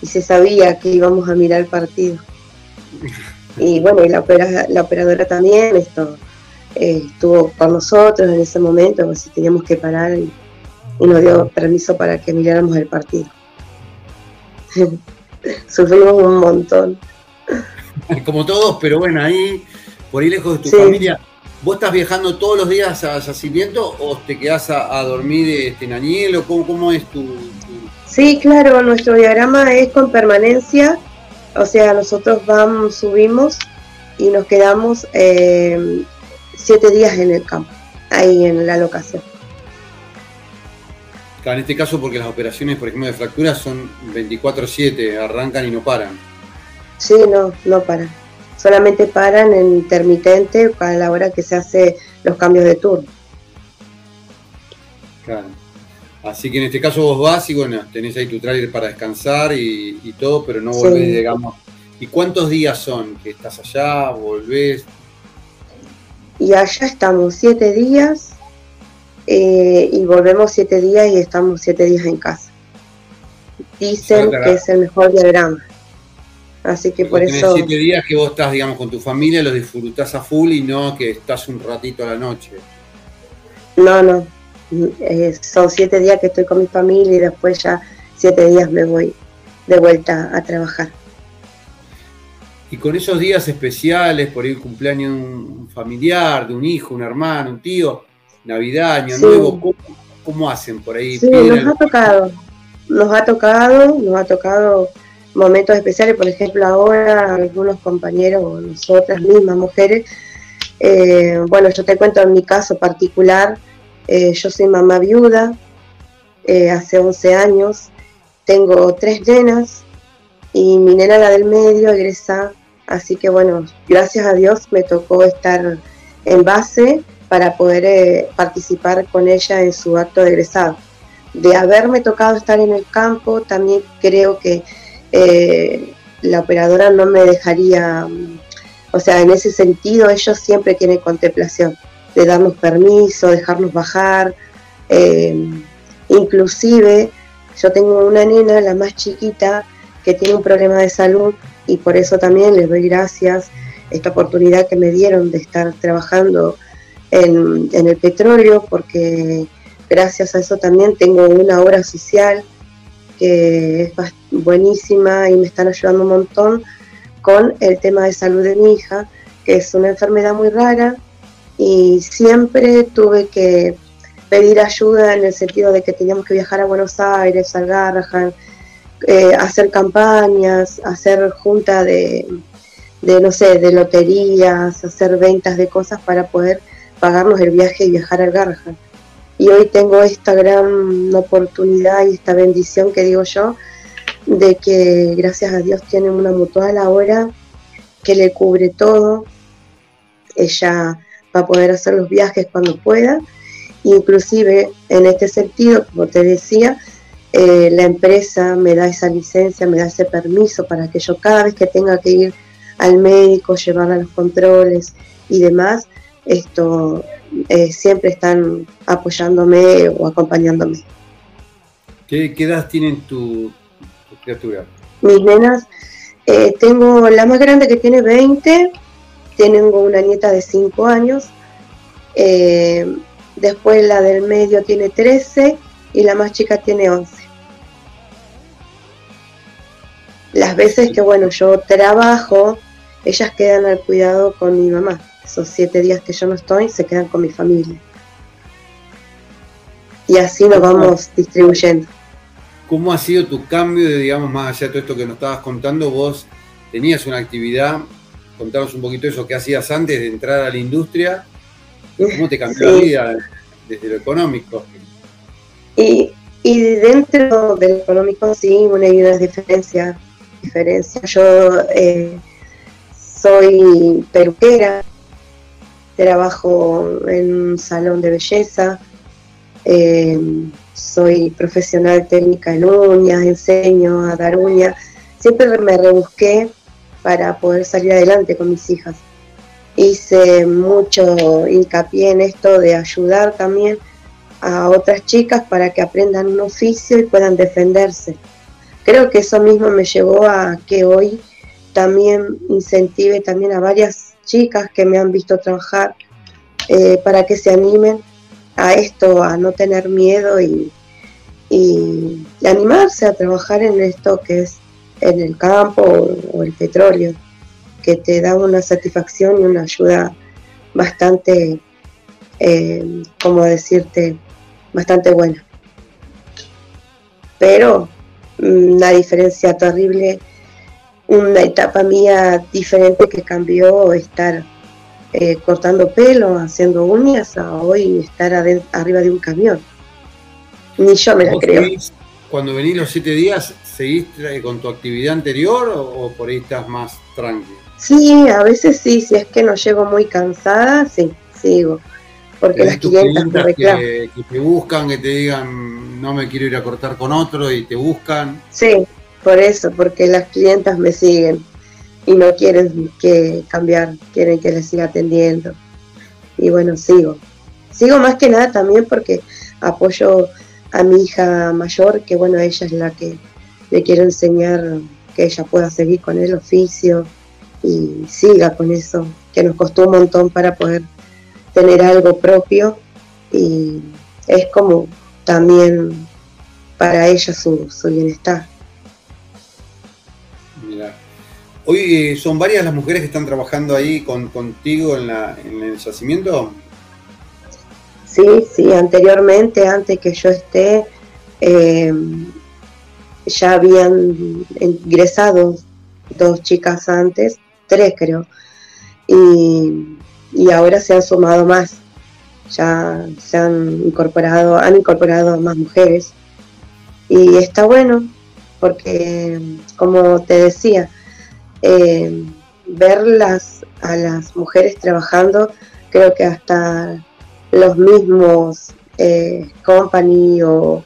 [0.00, 2.18] y se sabía que íbamos a mirar el partido.
[3.56, 4.24] Y bueno, y la,
[4.68, 6.16] la operadora también esto,
[6.74, 10.30] eh, estuvo con nosotros en ese momento, pues teníamos que parar y,
[11.00, 13.24] nos dio permiso para que miráramos el partido.
[15.66, 16.98] Sufrimos un montón.
[18.24, 19.64] Como todos, pero bueno, ahí,
[20.12, 21.18] por ahí lejos de tu familia,
[21.62, 25.94] ¿vos estás viajando todos los días a yacimiento o te quedás a, dormir este, en
[25.94, 26.44] Añelo?
[26.44, 27.24] ¿Cómo, ¿Cómo es tu,
[28.06, 30.98] Sí, claro, nuestro diagrama es con permanencia
[31.54, 33.58] o sea, nosotros vamos, subimos
[34.18, 36.04] y nos quedamos eh,
[36.56, 37.70] siete días en el campo,
[38.10, 39.22] ahí en la locación.
[41.44, 45.80] en este caso porque las operaciones, por ejemplo, de fracturas son 24/7, arrancan y no
[45.80, 46.18] paran.
[46.98, 48.10] Sí, no, no paran.
[48.56, 53.08] Solamente paran en intermitente a la hora que se hace los cambios de turno.
[55.24, 55.59] Claro.
[56.22, 59.52] Así que en este caso vos vas y bueno, tenés ahí tu trailer para descansar
[59.54, 61.54] y, todo, pero no volvés, digamos.
[61.98, 64.84] ¿Y cuántos días son que estás allá, volvés?
[66.38, 68.30] Y allá estamos siete días
[69.26, 72.50] eh, y volvemos siete días y estamos siete días en casa.
[73.78, 75.64] Dicen que es el mejor diagrama.
[76.62, 77.54] Así que por eso.
[77.54, 80.96] siete días que vos estás, digamos, con tu familia, los disfrutás a full y no
[80.96, 82.52] que estás un ratito a la noche.
[83.76, 84.26] No, no,
[84.70, 87.80] eh, son siete días que estoy con mi familia y después ya
[88.16, 89.14] siete días me voy
[89.66, 90.90] de vuelta a trabajar.
[92.70, 97.50] Y con esos días especiales, por ir cumpleaños un familiar, de un hijo, un hermano,
[97.50, 98.04] un tío,
[98.44, 99.74] Navidad, Año Nuevo,
[100.24, 101.18] ¿cómo, hacen por ahí?
[101.18, 102.30] Sí, nos ha tocado,
[102.88, 104.88] nos ha tocado, nos ha tocado
[105.34, 110.06] momentos especiales, por ejemplo, ahora algunos compañeros o nosotras mismas mujeres,
[110.78, 113.58] eh, bueno, yo te cuento en mi caso particular,
[114.10, 115.56] eh, yo soy mamá viuda,
[116.42, 117.90] eh, hace 11 años,
[118.44, 119.84] tengo tres nenas
[120.52, 122.52] y mi nena, la del medio, egresa,
[122.88, 125.78] así que bueno, gracias a Dios me tocó estar
[126.24, 130.76] en base para poder participar con ella en su acto de egresado.
[131.32, 134.64] De haberme tocado estar en el campo, también creo que
[135.12, 138.08] eh, la operadora no me dejaría,
[138.90, 141.78] o sea, en ese sentido ellos siempre tienen contemplación
[142.14, 144.34] de darnos permiso, dejarnos bajar,
[144.88, 145.48] eh,
[146.08, 147.10] inclusive
[147.56, 149.64] yo tengo una nena, la más chiquita,
[150.04, 151.34] que tiene un problema de salud
[151.66, 153.50] y por eso también les doy gracias
[153.90, 156.56] esta oportunidad que me dieron de estar trabajando
[157.10, 159.46] en, en el petróleo, porque
[159.88, 162.42] gracias a eso también tengo una obra social
[163.18, 163.92] que es
[164.30, 166.62] buenísima y me están ayudando un montón
[167.20, 169.08] con el tema de salud de mi hija,
[169.44, 170.96] que es una enfermedad muy rara
[171.62, 173.76] y siempre tuve que
[174.30, 178.32] pedir ayuda en el sentido de que teníamos que viajar a Buenos Aires, al Garrahan,
[179.06, 182.26] eh, hacer campañas, hacer junta de,
[183.02, 186.62] de, no sé, de loterías, hacer ventas de cosas para poder
[186.98, 188.78] pagarnos el viaje y viajar al Garrahan.
[189.36, 193.54] Y hoy tengo esta gran oportunidad y esta bendición que digo yo,
[194.24, 197.28] de que gracias a Dios tiene una mutual ahora
[198.02, 199.26] que le cubre todo,
[200.36, 200.98] ella
[201.34, 203.18] va a poder hacer los viajes cuando pueda,
[203.84, 206.78] inclusive en este sentido, como te decía,
[207.32, 211.44] eh, la empresa me da esa licencia, me da ese permiso para que yo cada
[211.44, 212.34] vez que tenga que ir
[212.78, 214.94] al médico, llevar a los controles
[215.28, 215.86] y demás,
[216.24, 217.04] esto
[217.48, 220.82] eh, siempre están apoyándome o acompañándome.
[222.08, 223.52] ¿Qué, edad tienen tu,
[224.24, 224.64] criatura?
[225.00, 225.66] Mis nenas,
[226.26, 228.72] eh, tengo la más grande que tiene 20,
[229.48, 231.26] tengo una nieta de 5 años,
[232.14, 232.86] eh,
[233.36, 235.56] después la del medio tiene 13
[235.92, 237.14] y la más chica tiene 11.
[240.32, 242.58] Las veces que, bueno, yo trabajo,
[243.04, 245.00] ellas quedan al cuidado con mi mamá
[245.30, 247.78] esos siete días que yo no estoy, se quedan con mi familia.
[250.08, 251.86] Y así nos vamos distribuyendo.
[252.68, 255.40] ¿Cómo ha sido tu cambio de, digamos, más allá de todo esto que nos estabas
[255.40, 255.90] contando?
[255.90, 256.26] Vos
[256.72, 257.80] tenías una actividad,
[258.40, 261.24] contanos un poquito eso que hacías antes de entrar a la industria.
[261.98, 263.18] ¿Cómo te cambió la vida
[263.68, 264.64] desde lo económico?
[265.76, 266.10] Y,
[266.42, 269.98] y dentro del económico sí, una hay una diferencia.
[270.42, 271.02] diferencia.
[271.02, 272.18] Yo eh,
[272.98, 274.82] soy peruquera,
[275.94, 278.80] trabajo en un salón de belleza,
[279.66, 280.18] eh,
[280.72, 284.74] soy profesional técnica en uñas, enseño a dar uñas,
[285.18, 286.48] siempre me rebusqué
[287.02, 288.96] para poder salir adelante con mis hijas.
[289.76, 293.78] Hice mucho hincapié en esto de ayudar también
[294.40, 298.16] a otras chicas para que aprendan un oficio y puedan defenderse.
[298.84, 301.20] Creo que eso mismo me llevó a que hoy
[301.72, 305.94] también incentive también a varias chicas que me han visto trabajar
[306.68, 308.00] eh, para que se animen
[308.56, 310.72] a esto, a no tener miedo y,
[311.48, 314.58] y, animarse a trabajar en esto que es
[315.00, 315.82] en el campo
[316.32, 317.14] o, el petróleo,
[317.82, 320.14] que te da una satisfacción y una ayuda
[320.74, 321.60] bastante,
[322.38, 324.16] eh, como decirte,
[324.72, 325.44] bastante buena.
[327.38, 327.88] Pero
[328.38, 330.20] mm, una diferencia terrible
[331.10, 334.44] una etapa mía diferente que cambió estar
[335.12, 339.60] eh, cortando pelo, haciendo uñas, a hoy estar arriba de un camión.
[340.78, 341.64] Ni yo me la creo.
[342.30, 344.04] cuando venís los siete días, ¿seguís
[344.42, 347.58] con tu actividad anterior o, por ahí estás más tranquilo?
[347.78, 351.80] Sí, a veces sí, si es que no llego muy cansada, sí, sigo.
[352.38, 356.56] Porque las clientes, me que, que te buscan, que te digan, no me quiero ir
[356.56, 358.42] a cortar con otro y te buscan.
[358.50, 358.86] Sí,
[359.24, 361.42] por eso, porque las clientas me siguen
[362.04, 365.52] y no quieren que cambiar, quieren que les siga atendiendo.
[366.36, 367.16] Y bueno, sigo.
[367.72, 369.22] Sigo más que nada también porque
[369.62, 370.28] apoyo
[370.72, 373.18] a mi hija mayor, que bueno, ella es la que
[373.70, 374.80] le quiero enseñar
[375.14, 377.06] que ella pueda seguir con el oficio
[377.62, 380.82] y siga con eso, que nos costó un montón para poder
[381.52, 382.78] tener algo propio
[383.32, 383.80] y
[384.26, 384.88] es como
[385.24, 386.06] también
[386.78, 388.46] para ella su, su bienestar.
[391.66, 391.78] Hoy
[392.12, 395.78] eh, son varias las mujeres que están trabajando ahí con, contigo en, la, en el
[395.78, 396.52] yacimiento.
[398.06, 400.84] Sí, sí, anteriormente, antes que yo esté,
[401.40, 401.92] eh,
[403.30, 405.56] ya habían ingresado
[406.18, 408.26] dos chicas antes, tres creo,
[409.06, 409.96] y,
[410.32, 411.76] y ahora se han sumado más,
[412.50, 416.12] ya se han incorporado, han incorporado más mujeres,
[417.08, 418.06] y está bueno,
[418.60, 419.40] porque
[419.76, 420.90] como te decía,
[421.62, 422.24] eh,
[422.66, 425.50] verlas a las mujeres trabajando,
[425.90, 427.04] creo que hasta
[427.50, 430.84] los mismos eh, company o,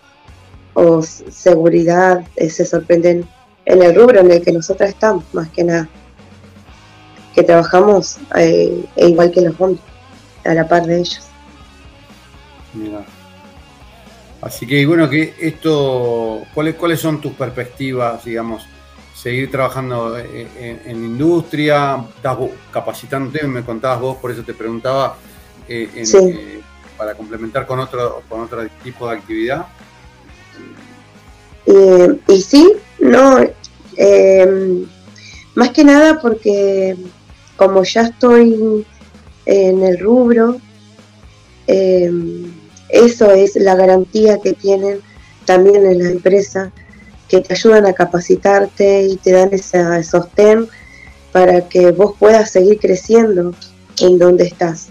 [1.03, 3.29] seguridad eh, se sorprenden
[3.65, 5.89] en el rubro en el que nosotras estamos, más que nada,
[7.35, 9.83] que trabajamos e igual que los hombres,
[10.45, 11.27] a la par de ellos.
[14.41, 18.67] Así que bueno, que esto, ¿cuáles, ¿cuáles son tus perspectivas, digamos,
[19.15, 22.37] seguir trabajando en, en industria, estás
[22.71, 25.17] capacitándote, me contabas vos, por eso te preguntaba,
[25.67, 26.61] eh, eh,
[26.99, 29.67] para complementar con otro, con otro tipo de actividad?
[31.67, 33.39] Eh, y sí, no,
[35.55, 36.97] más que nada porque
[37.57, 38.85] como ya estoy
[39.47, 40.57] en el rubro,
[41.67, 45.01] eso es la garantía que tienen
[45.45, 46.73] también en la empresa,
[47.29, 50.69] que te ayudan a capacitarte y te dan ese sostén
[51.33, 53.53] para que vos puedas seguir creciendo
[54.01, 54.89] en donde estás.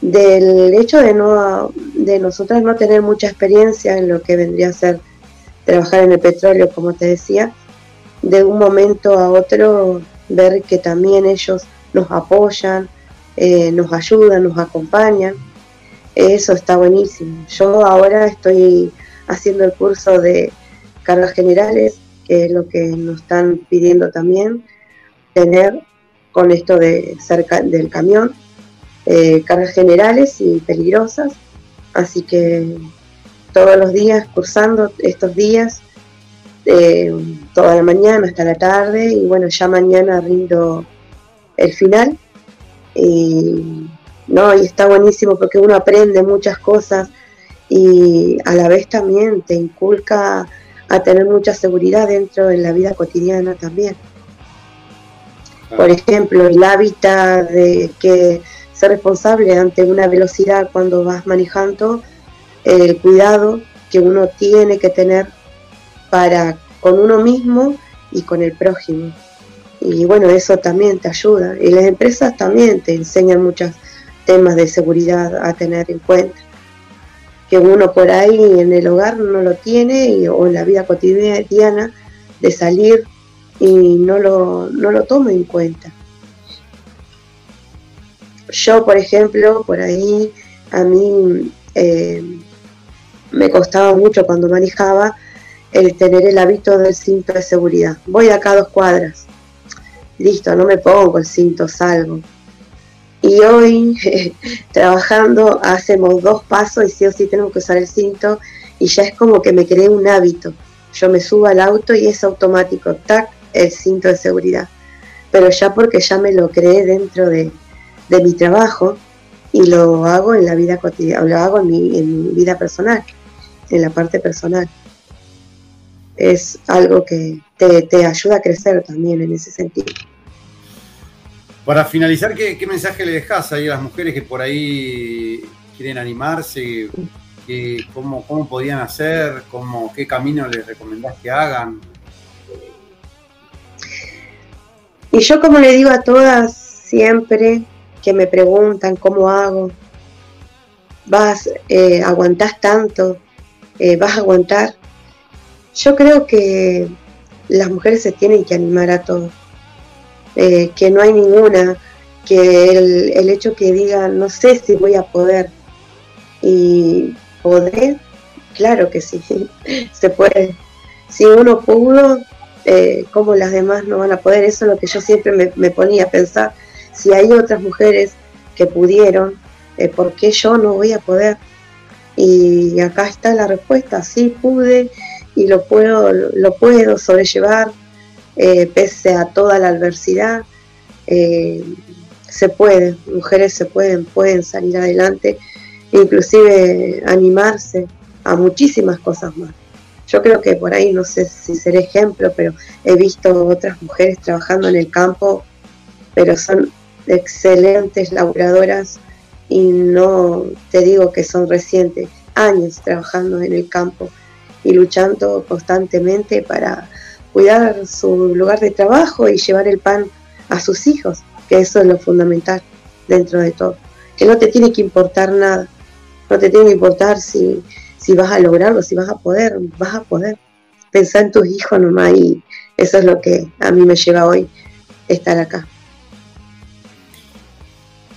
[0.00, 4.72] Del hecho de no de nosotras no tener mucha experiencia en lo que vendría a
[4.72, 5.00] ser
[5.66, 7.52] trabajar en el petróleo, como te decía,
[8.22, 12.88] de un momento a otro ver que también ellos nos apoyan,
[13.36, 15.34] eh, nos ayudan, nos acompañan,
[16.14, 17.44] eso está buenísimo.
[17.48, 18.90] Yo ahora estoy
[19.26, 20.50] haciendo el curso de
[21.02, 24.64] cargas generales, que es lo que nos están pidiendo también
[25.34, 25.78] tener
[26.32, 28.32] con esto de cerca del camión
[29.06, 31.32] eh, cargas generales y peligrosas.
[31.94, 32.76] Así que
[33.56, 35.80] todos los días, cursando estos días,
[36.66, 37.10] eh,
[37.54, 40.84] toda la mañana hasta la tarde, y bueno, ya mañana rindo
[41.56, 42.18] el final.
[42.94, 43.88] Y,
[44.26, 47.08] no, y está buenísimo porque uno aprende muchas cosas
[47.70, 50.46] y a la vez también te inculca
[50.90, 53.96] a tener mucha seguridad dentro de la vida cotidiana también.
[55.74, 58.42] Por ejemplo, el hábitat de que
[58.74, 62.02] ser responsable ante una velocidad cuando vas manejando,
[62.66, 63.60] el cuidado
[63.90, 65.28] que uno tiene que tener
[66.10, 67.76] para con uno mismo
[68.10, 69.12] y con el prójimo.
[69.80, 71.56] Y bueno, eso también te ayuda.
[71.60, 73.70] Y las empresas también te enseñan muchos
[74.24, 76.36] temas de seguridad a tener en cuenta.
[77.48, 81.92] Que uno por ahí en el hogar no lo tiene o en la vida cotidiana
[82.40, 83.04] de salir
[83.60, 85.92] y no lo, no lo toma en cuenta.
[88.50, 90.32] Yo, por ejemplo, por ahí
[90.72, 92.40] a mí eh,
[93.30, 95.16] me costaba mucho cuando manejaba
[95.72, 97.98] el tener el hábito del cinto de seguridad.
[98.06, 99.26] Voy acá a dos cuadras,
[100.18, 102.20] listo, no me pongo el cinto, salgo.
[103.22, 104.34] Y hoy,
[104.72, 108.38] trabajando, hacemos dos pasos y sí o sí tenemos que usar el cinto
[108.78, 110.52] y ya es como que me creé un hábito.
[110.92, 114.68] Yo me subo al auto y es automático, tac, el cinto de seguridad.
[115.30, 117.50] Pero ya porque ya me lo creé dentro de,
[118.08, 118.96] de mi trabajo
[119.52, 123.02] y lo hago en la vida cotidiana, lo hago en mi, en mi vida personal,
[123.70, 124.68] en la parte personal.
[126.16, 129.92] Es algo que te, ayuda a crecer también en ese sentido.
[131.64, 135.42] Para finalizar, ¿qué, mensaje le dejas ahí a las mujeres que por ahí
[135.76, 136.88] quieren animarse?
[137.92, 139.42] cómo, ¿Cómo podían hacer?
[139.50, 141.80] Cómo, ¿Qué camino les recomendás que hagan?
[145.12, 147.62] Y yo como le digo a todas siempre,
[148.02, 149.70] que me preguntan cómo hago,
[151.06, 153.18] vas, eh, aguantás tanto,
[153.78, 154.74] eh, vas a aguantar.
[155.74, 156.88] Yo creo que
[157.48, 159.30] las mujeres se tienen que animar a todo,
[160.34, 161.76] eh, que no hay ninguna,
[162.24, 165.50] que el, hecho que diga, no sé si voy a poder,
[166.42, 167.98] y poder,
[168.54, 169.20] claro que sí,
[169.92, 170.56] se puede.
[171.08, 172.18] Si uno pudo,
[172.64, 174.44] eh, ¿cómo las demás no van a poder?
[174.44, 176.52] Eso es lo que yo siempre me, me ponía a pensar
[176.96, 178.12] si hay otras mujeres
[178.54, 179.34] que pudieron,
[179.76, 181.36] eh, ¿por qué yo no voy a poder?
[182.16, 184.90] Y acá está la respuesta, sí pude
[185.34, 187.70] y lo puedo, lo puedo sobrellevar
[188.36, 190.42] eh, pese a toda la adversidad.
[191.06, 191.62] Eh,
[192.28, 195.38] se puede, mujeres se pueden, pueden salir adelante,
[195.92, 197.86] inclusive animarse
[198.24, 199.50] a muchísimas cosas más.
[200.08, 204.18] Yo creo que por ahí, no sé si seré ejemplo, pero he visto otras mujeres
[204.20, 205.44] trabajando en el campo,
[206.14, 206.70] pero son
[207.06, 209.00] excelentes laburadoras
[209.48, 214.08] y no te digo que son recientes, años trabajando en el campo
[214.64, 216.88] y luchando constantemente para
[217.32, 220.06] cuidar su lugar de trabajo y llevar el pan
[220.48, 222.62] a sus hijos, que eso es lo fundamental
[223.08, 223.76] dentro de todo,
[224.16, 225.68] que no te tiene que importar nada,
[226.28, 227.62] no te tiene que importar si,
[227.98, 230.38] si vas a lograrlo, si vas a poder, vas a poder.
[230.90, 232.42] Pensar en tus hijos nomás y
[232.76, 234.48] eso es lo que a mí me lleva hoy
[235.08, 235.66] estar acá.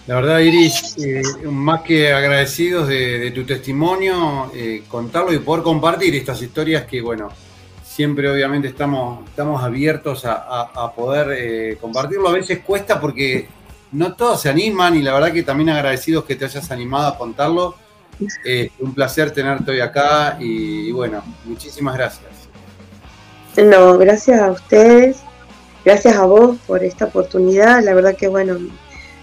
[0.09, 6.15] La verdad, Iris, eh, más que agradecidos de, tu testimonio, eh, contarlo y poder compartir
[6.15, 7.29] estas historias que, bueno,
[7.83, 12.27] siempre obviamente estamos, estamos abiertos a, poder eh, compartirlo.
[12.27, 13.49] A veces cuesta porque
[13.91, 17.15] no todos se animan y la verdad que también agradecidos que te hayas animado a
[17.15, 17.75] contarlo.
[18.79, 22.31] un placer tenerte hoy acá y, bueno, muchísimas gracias.
[23.57, 25.17] No, gracias a ustedes,
[25.85, 27.83] gracias a vos por esta oportunidad.
[27.83, 28.57] La verdad que, bueno,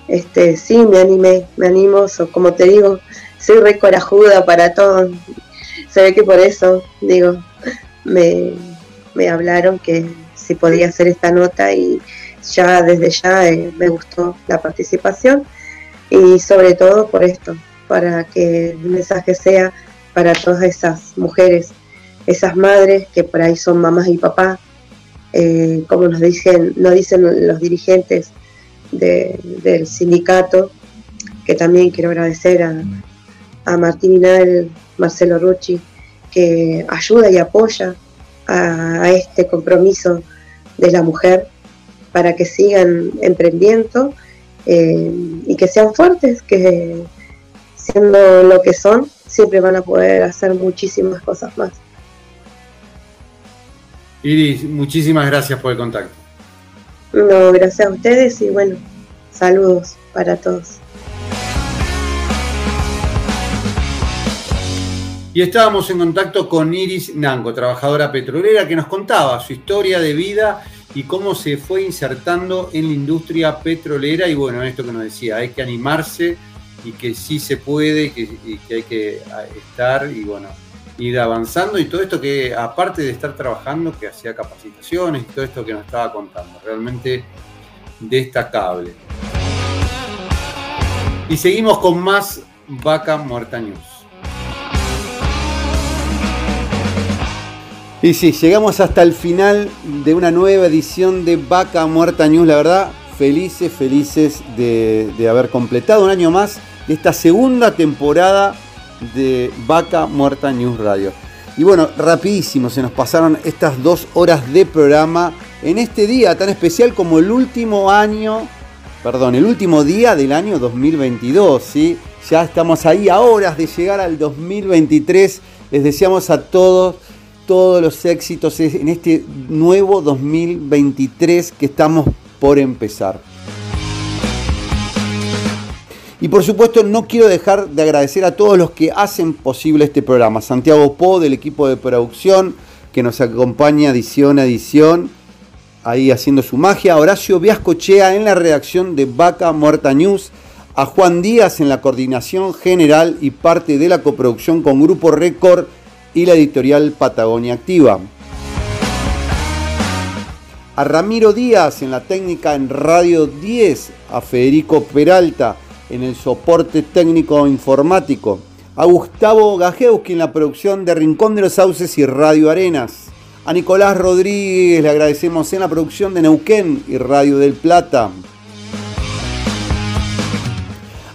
[0.08, 3.00] este, sí, me animé, me animo, como te digo,
[3.38, 5.10] soy re corajuda para todo.
[5.88, 7.42] Se ve que por eso, digo,
[8.04, 8.54] me,
[9.28, 12.00] hablaron que si podía hacer esta nota y
[12.52, 15.44] ya desde ya eh, me gustó la participación
[16.10, 17.56] y sobre todo por esto,
[17.88, 19.72] para que el mensaje sea
[20.14, 21.70] para todas esas mujeres,
[22.26, 24.58] esas madres que por ahí son mamás y papás,
[25.32, 28.30] eh, como nos dicen, nos dicen los dirigentes,
[28.92, 30.70] del sindicato,
[31.44, 32.82] que también quiero agradecer a,
[33.76, 35.80] Martín Inal, Marcelo Rucci,
[36.30, 37.96] que ayuda y apoya
[38.46, 40.22] a, este compromiso
[40.78, 41.48] de la mujer
[42.12, 44.14] para que sigan emprendiendo
[44.66, 45.10] eh,
[45.46, 47.02] y que sean fuertes, que
[47.74, 51.72] siendo lo que son, siempre van a poder hacer muchísimas cosas más.
[54.22, 56.25] Iris, muchísimas gracias por el contacto.
[57.16, 58.76] No, gracias a ustedes y bueno,
[59.32, 60.80] saludos para todos.
[65.32, 70.12] Y estábamos en contacto con Iris Nango, trabajadora petrolera, que nos contaba su historia de
[70.12, 70.62] vida
[70.94, 74.28] y cómo se fue insertando en la industria petrolera.
[74.28, 76.36] Y bueno, esto que nos decía, hay que animarse
[76.84, 79.22] y que sí se puede que, y que hay que
[79.56, 80.48] estar y bueno,
[80.98, 81.78] ir avanzando.
[81.78, 85.72] Y todo esto que, aparte de estar trabajando, que hacía capacitaciones y todo esto que
[85.72, 87.24] nos estaba contando, realmente
[88.00, 88.94] destacable.
[91.28, 93.78] Y seguimos con más Vaca Muerta News.
[98.02, 99.68] Y sí, llegamos hasta el final
[100.04, 102.46] de una nueva edición de Vaca Muerta News.
[102.46, 108.54] La verdad, felices, felices de, de haber completado un año más de esta segunda temporada
[109.14, 111.12] de Vaca Muerta News Radio.
[111.56, 115.32] Y bueno, rapidísimo, se nos pasaron estas dos horas de programa
[115.62, 118.46] en este día tan especial como el último año,
[119.02, 121.98] perdón, el último día del año 2022, ¿sí?
[122.30, 125.40] Ya estamos ahí a horas de llegar al 2023.
[125.70, 126.96] Les deseamos a todos
[127.46, 132.06] todos los éxitos en este nuevo 2023 que estamos
[132.40, 133.20] por empezar.
[136.20, 140.02] Y por supuesto no quiero dejar de agradecer a todos los que hacen posible este
[140.02, 140.40] programa.
[140.40, 142.54] Santiago Po del equipo de producción
[142.92, 145.10] que nos acompaña edición a edición,
[145.84, 146.96] ahí haciendo su magia.
[146.96, 150.30] Horacio Viascochea en la redacción de Vaca Muerta News.
[150.74, 155.66] A Juan Díaz en la coordinación general y parte de la coproducción con Grupo Record
[156.12, 157.98] y la editorial Patagonia Activa.
[160.76, 163.90] A Ramiro Díaz en la técnica en Radio 10.
[164.12, 165.56] A Federico Peralta
[165.90, 168.40] en el soporte técnico informático,
[168.74, 173.06] a Gustavo Gajewski en la producción de Rincón de los Sauces y Radio Arenas,
[173.44, 178.10] a Nicolás Rodríguez le agradecemos en la producción de Neuquén y Radio del Plata.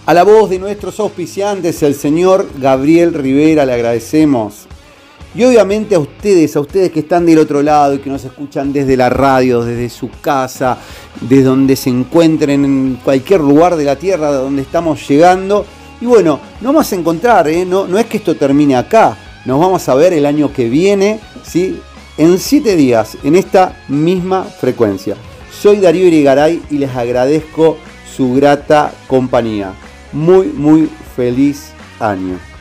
[0.06, 4.66] A la voz de nuestros auspiciantes, el señor Gabriel Rivera, le agradecemos.
[5.34, 8.72] Y obviamente a ustedes, a ustedes que están del otro lado y que nos escuchan
[8.72, 10.76] desde la radio, desde su casa,
[11.20, 15.64] desde donde se encuentren en cualquier lugar de la tierra de donde estamos llegando.
[16.02, 17.64] Y bueno, nos vamos a encontrar, ¿eh?
[17.64, 21.20] no, no es que esto termine acá, nos vamos a ver el año que viene,
[21.42, 21.80] ¿sí?
[22.18, 25.16] en siete días, en esta misma frecuencia.
[25.50, 27.78] Soy Darío Irigaray y les agradezco
[28.16, 29.72] su grata compañía.
[30.12, 32.51] Muy, muy feliz año.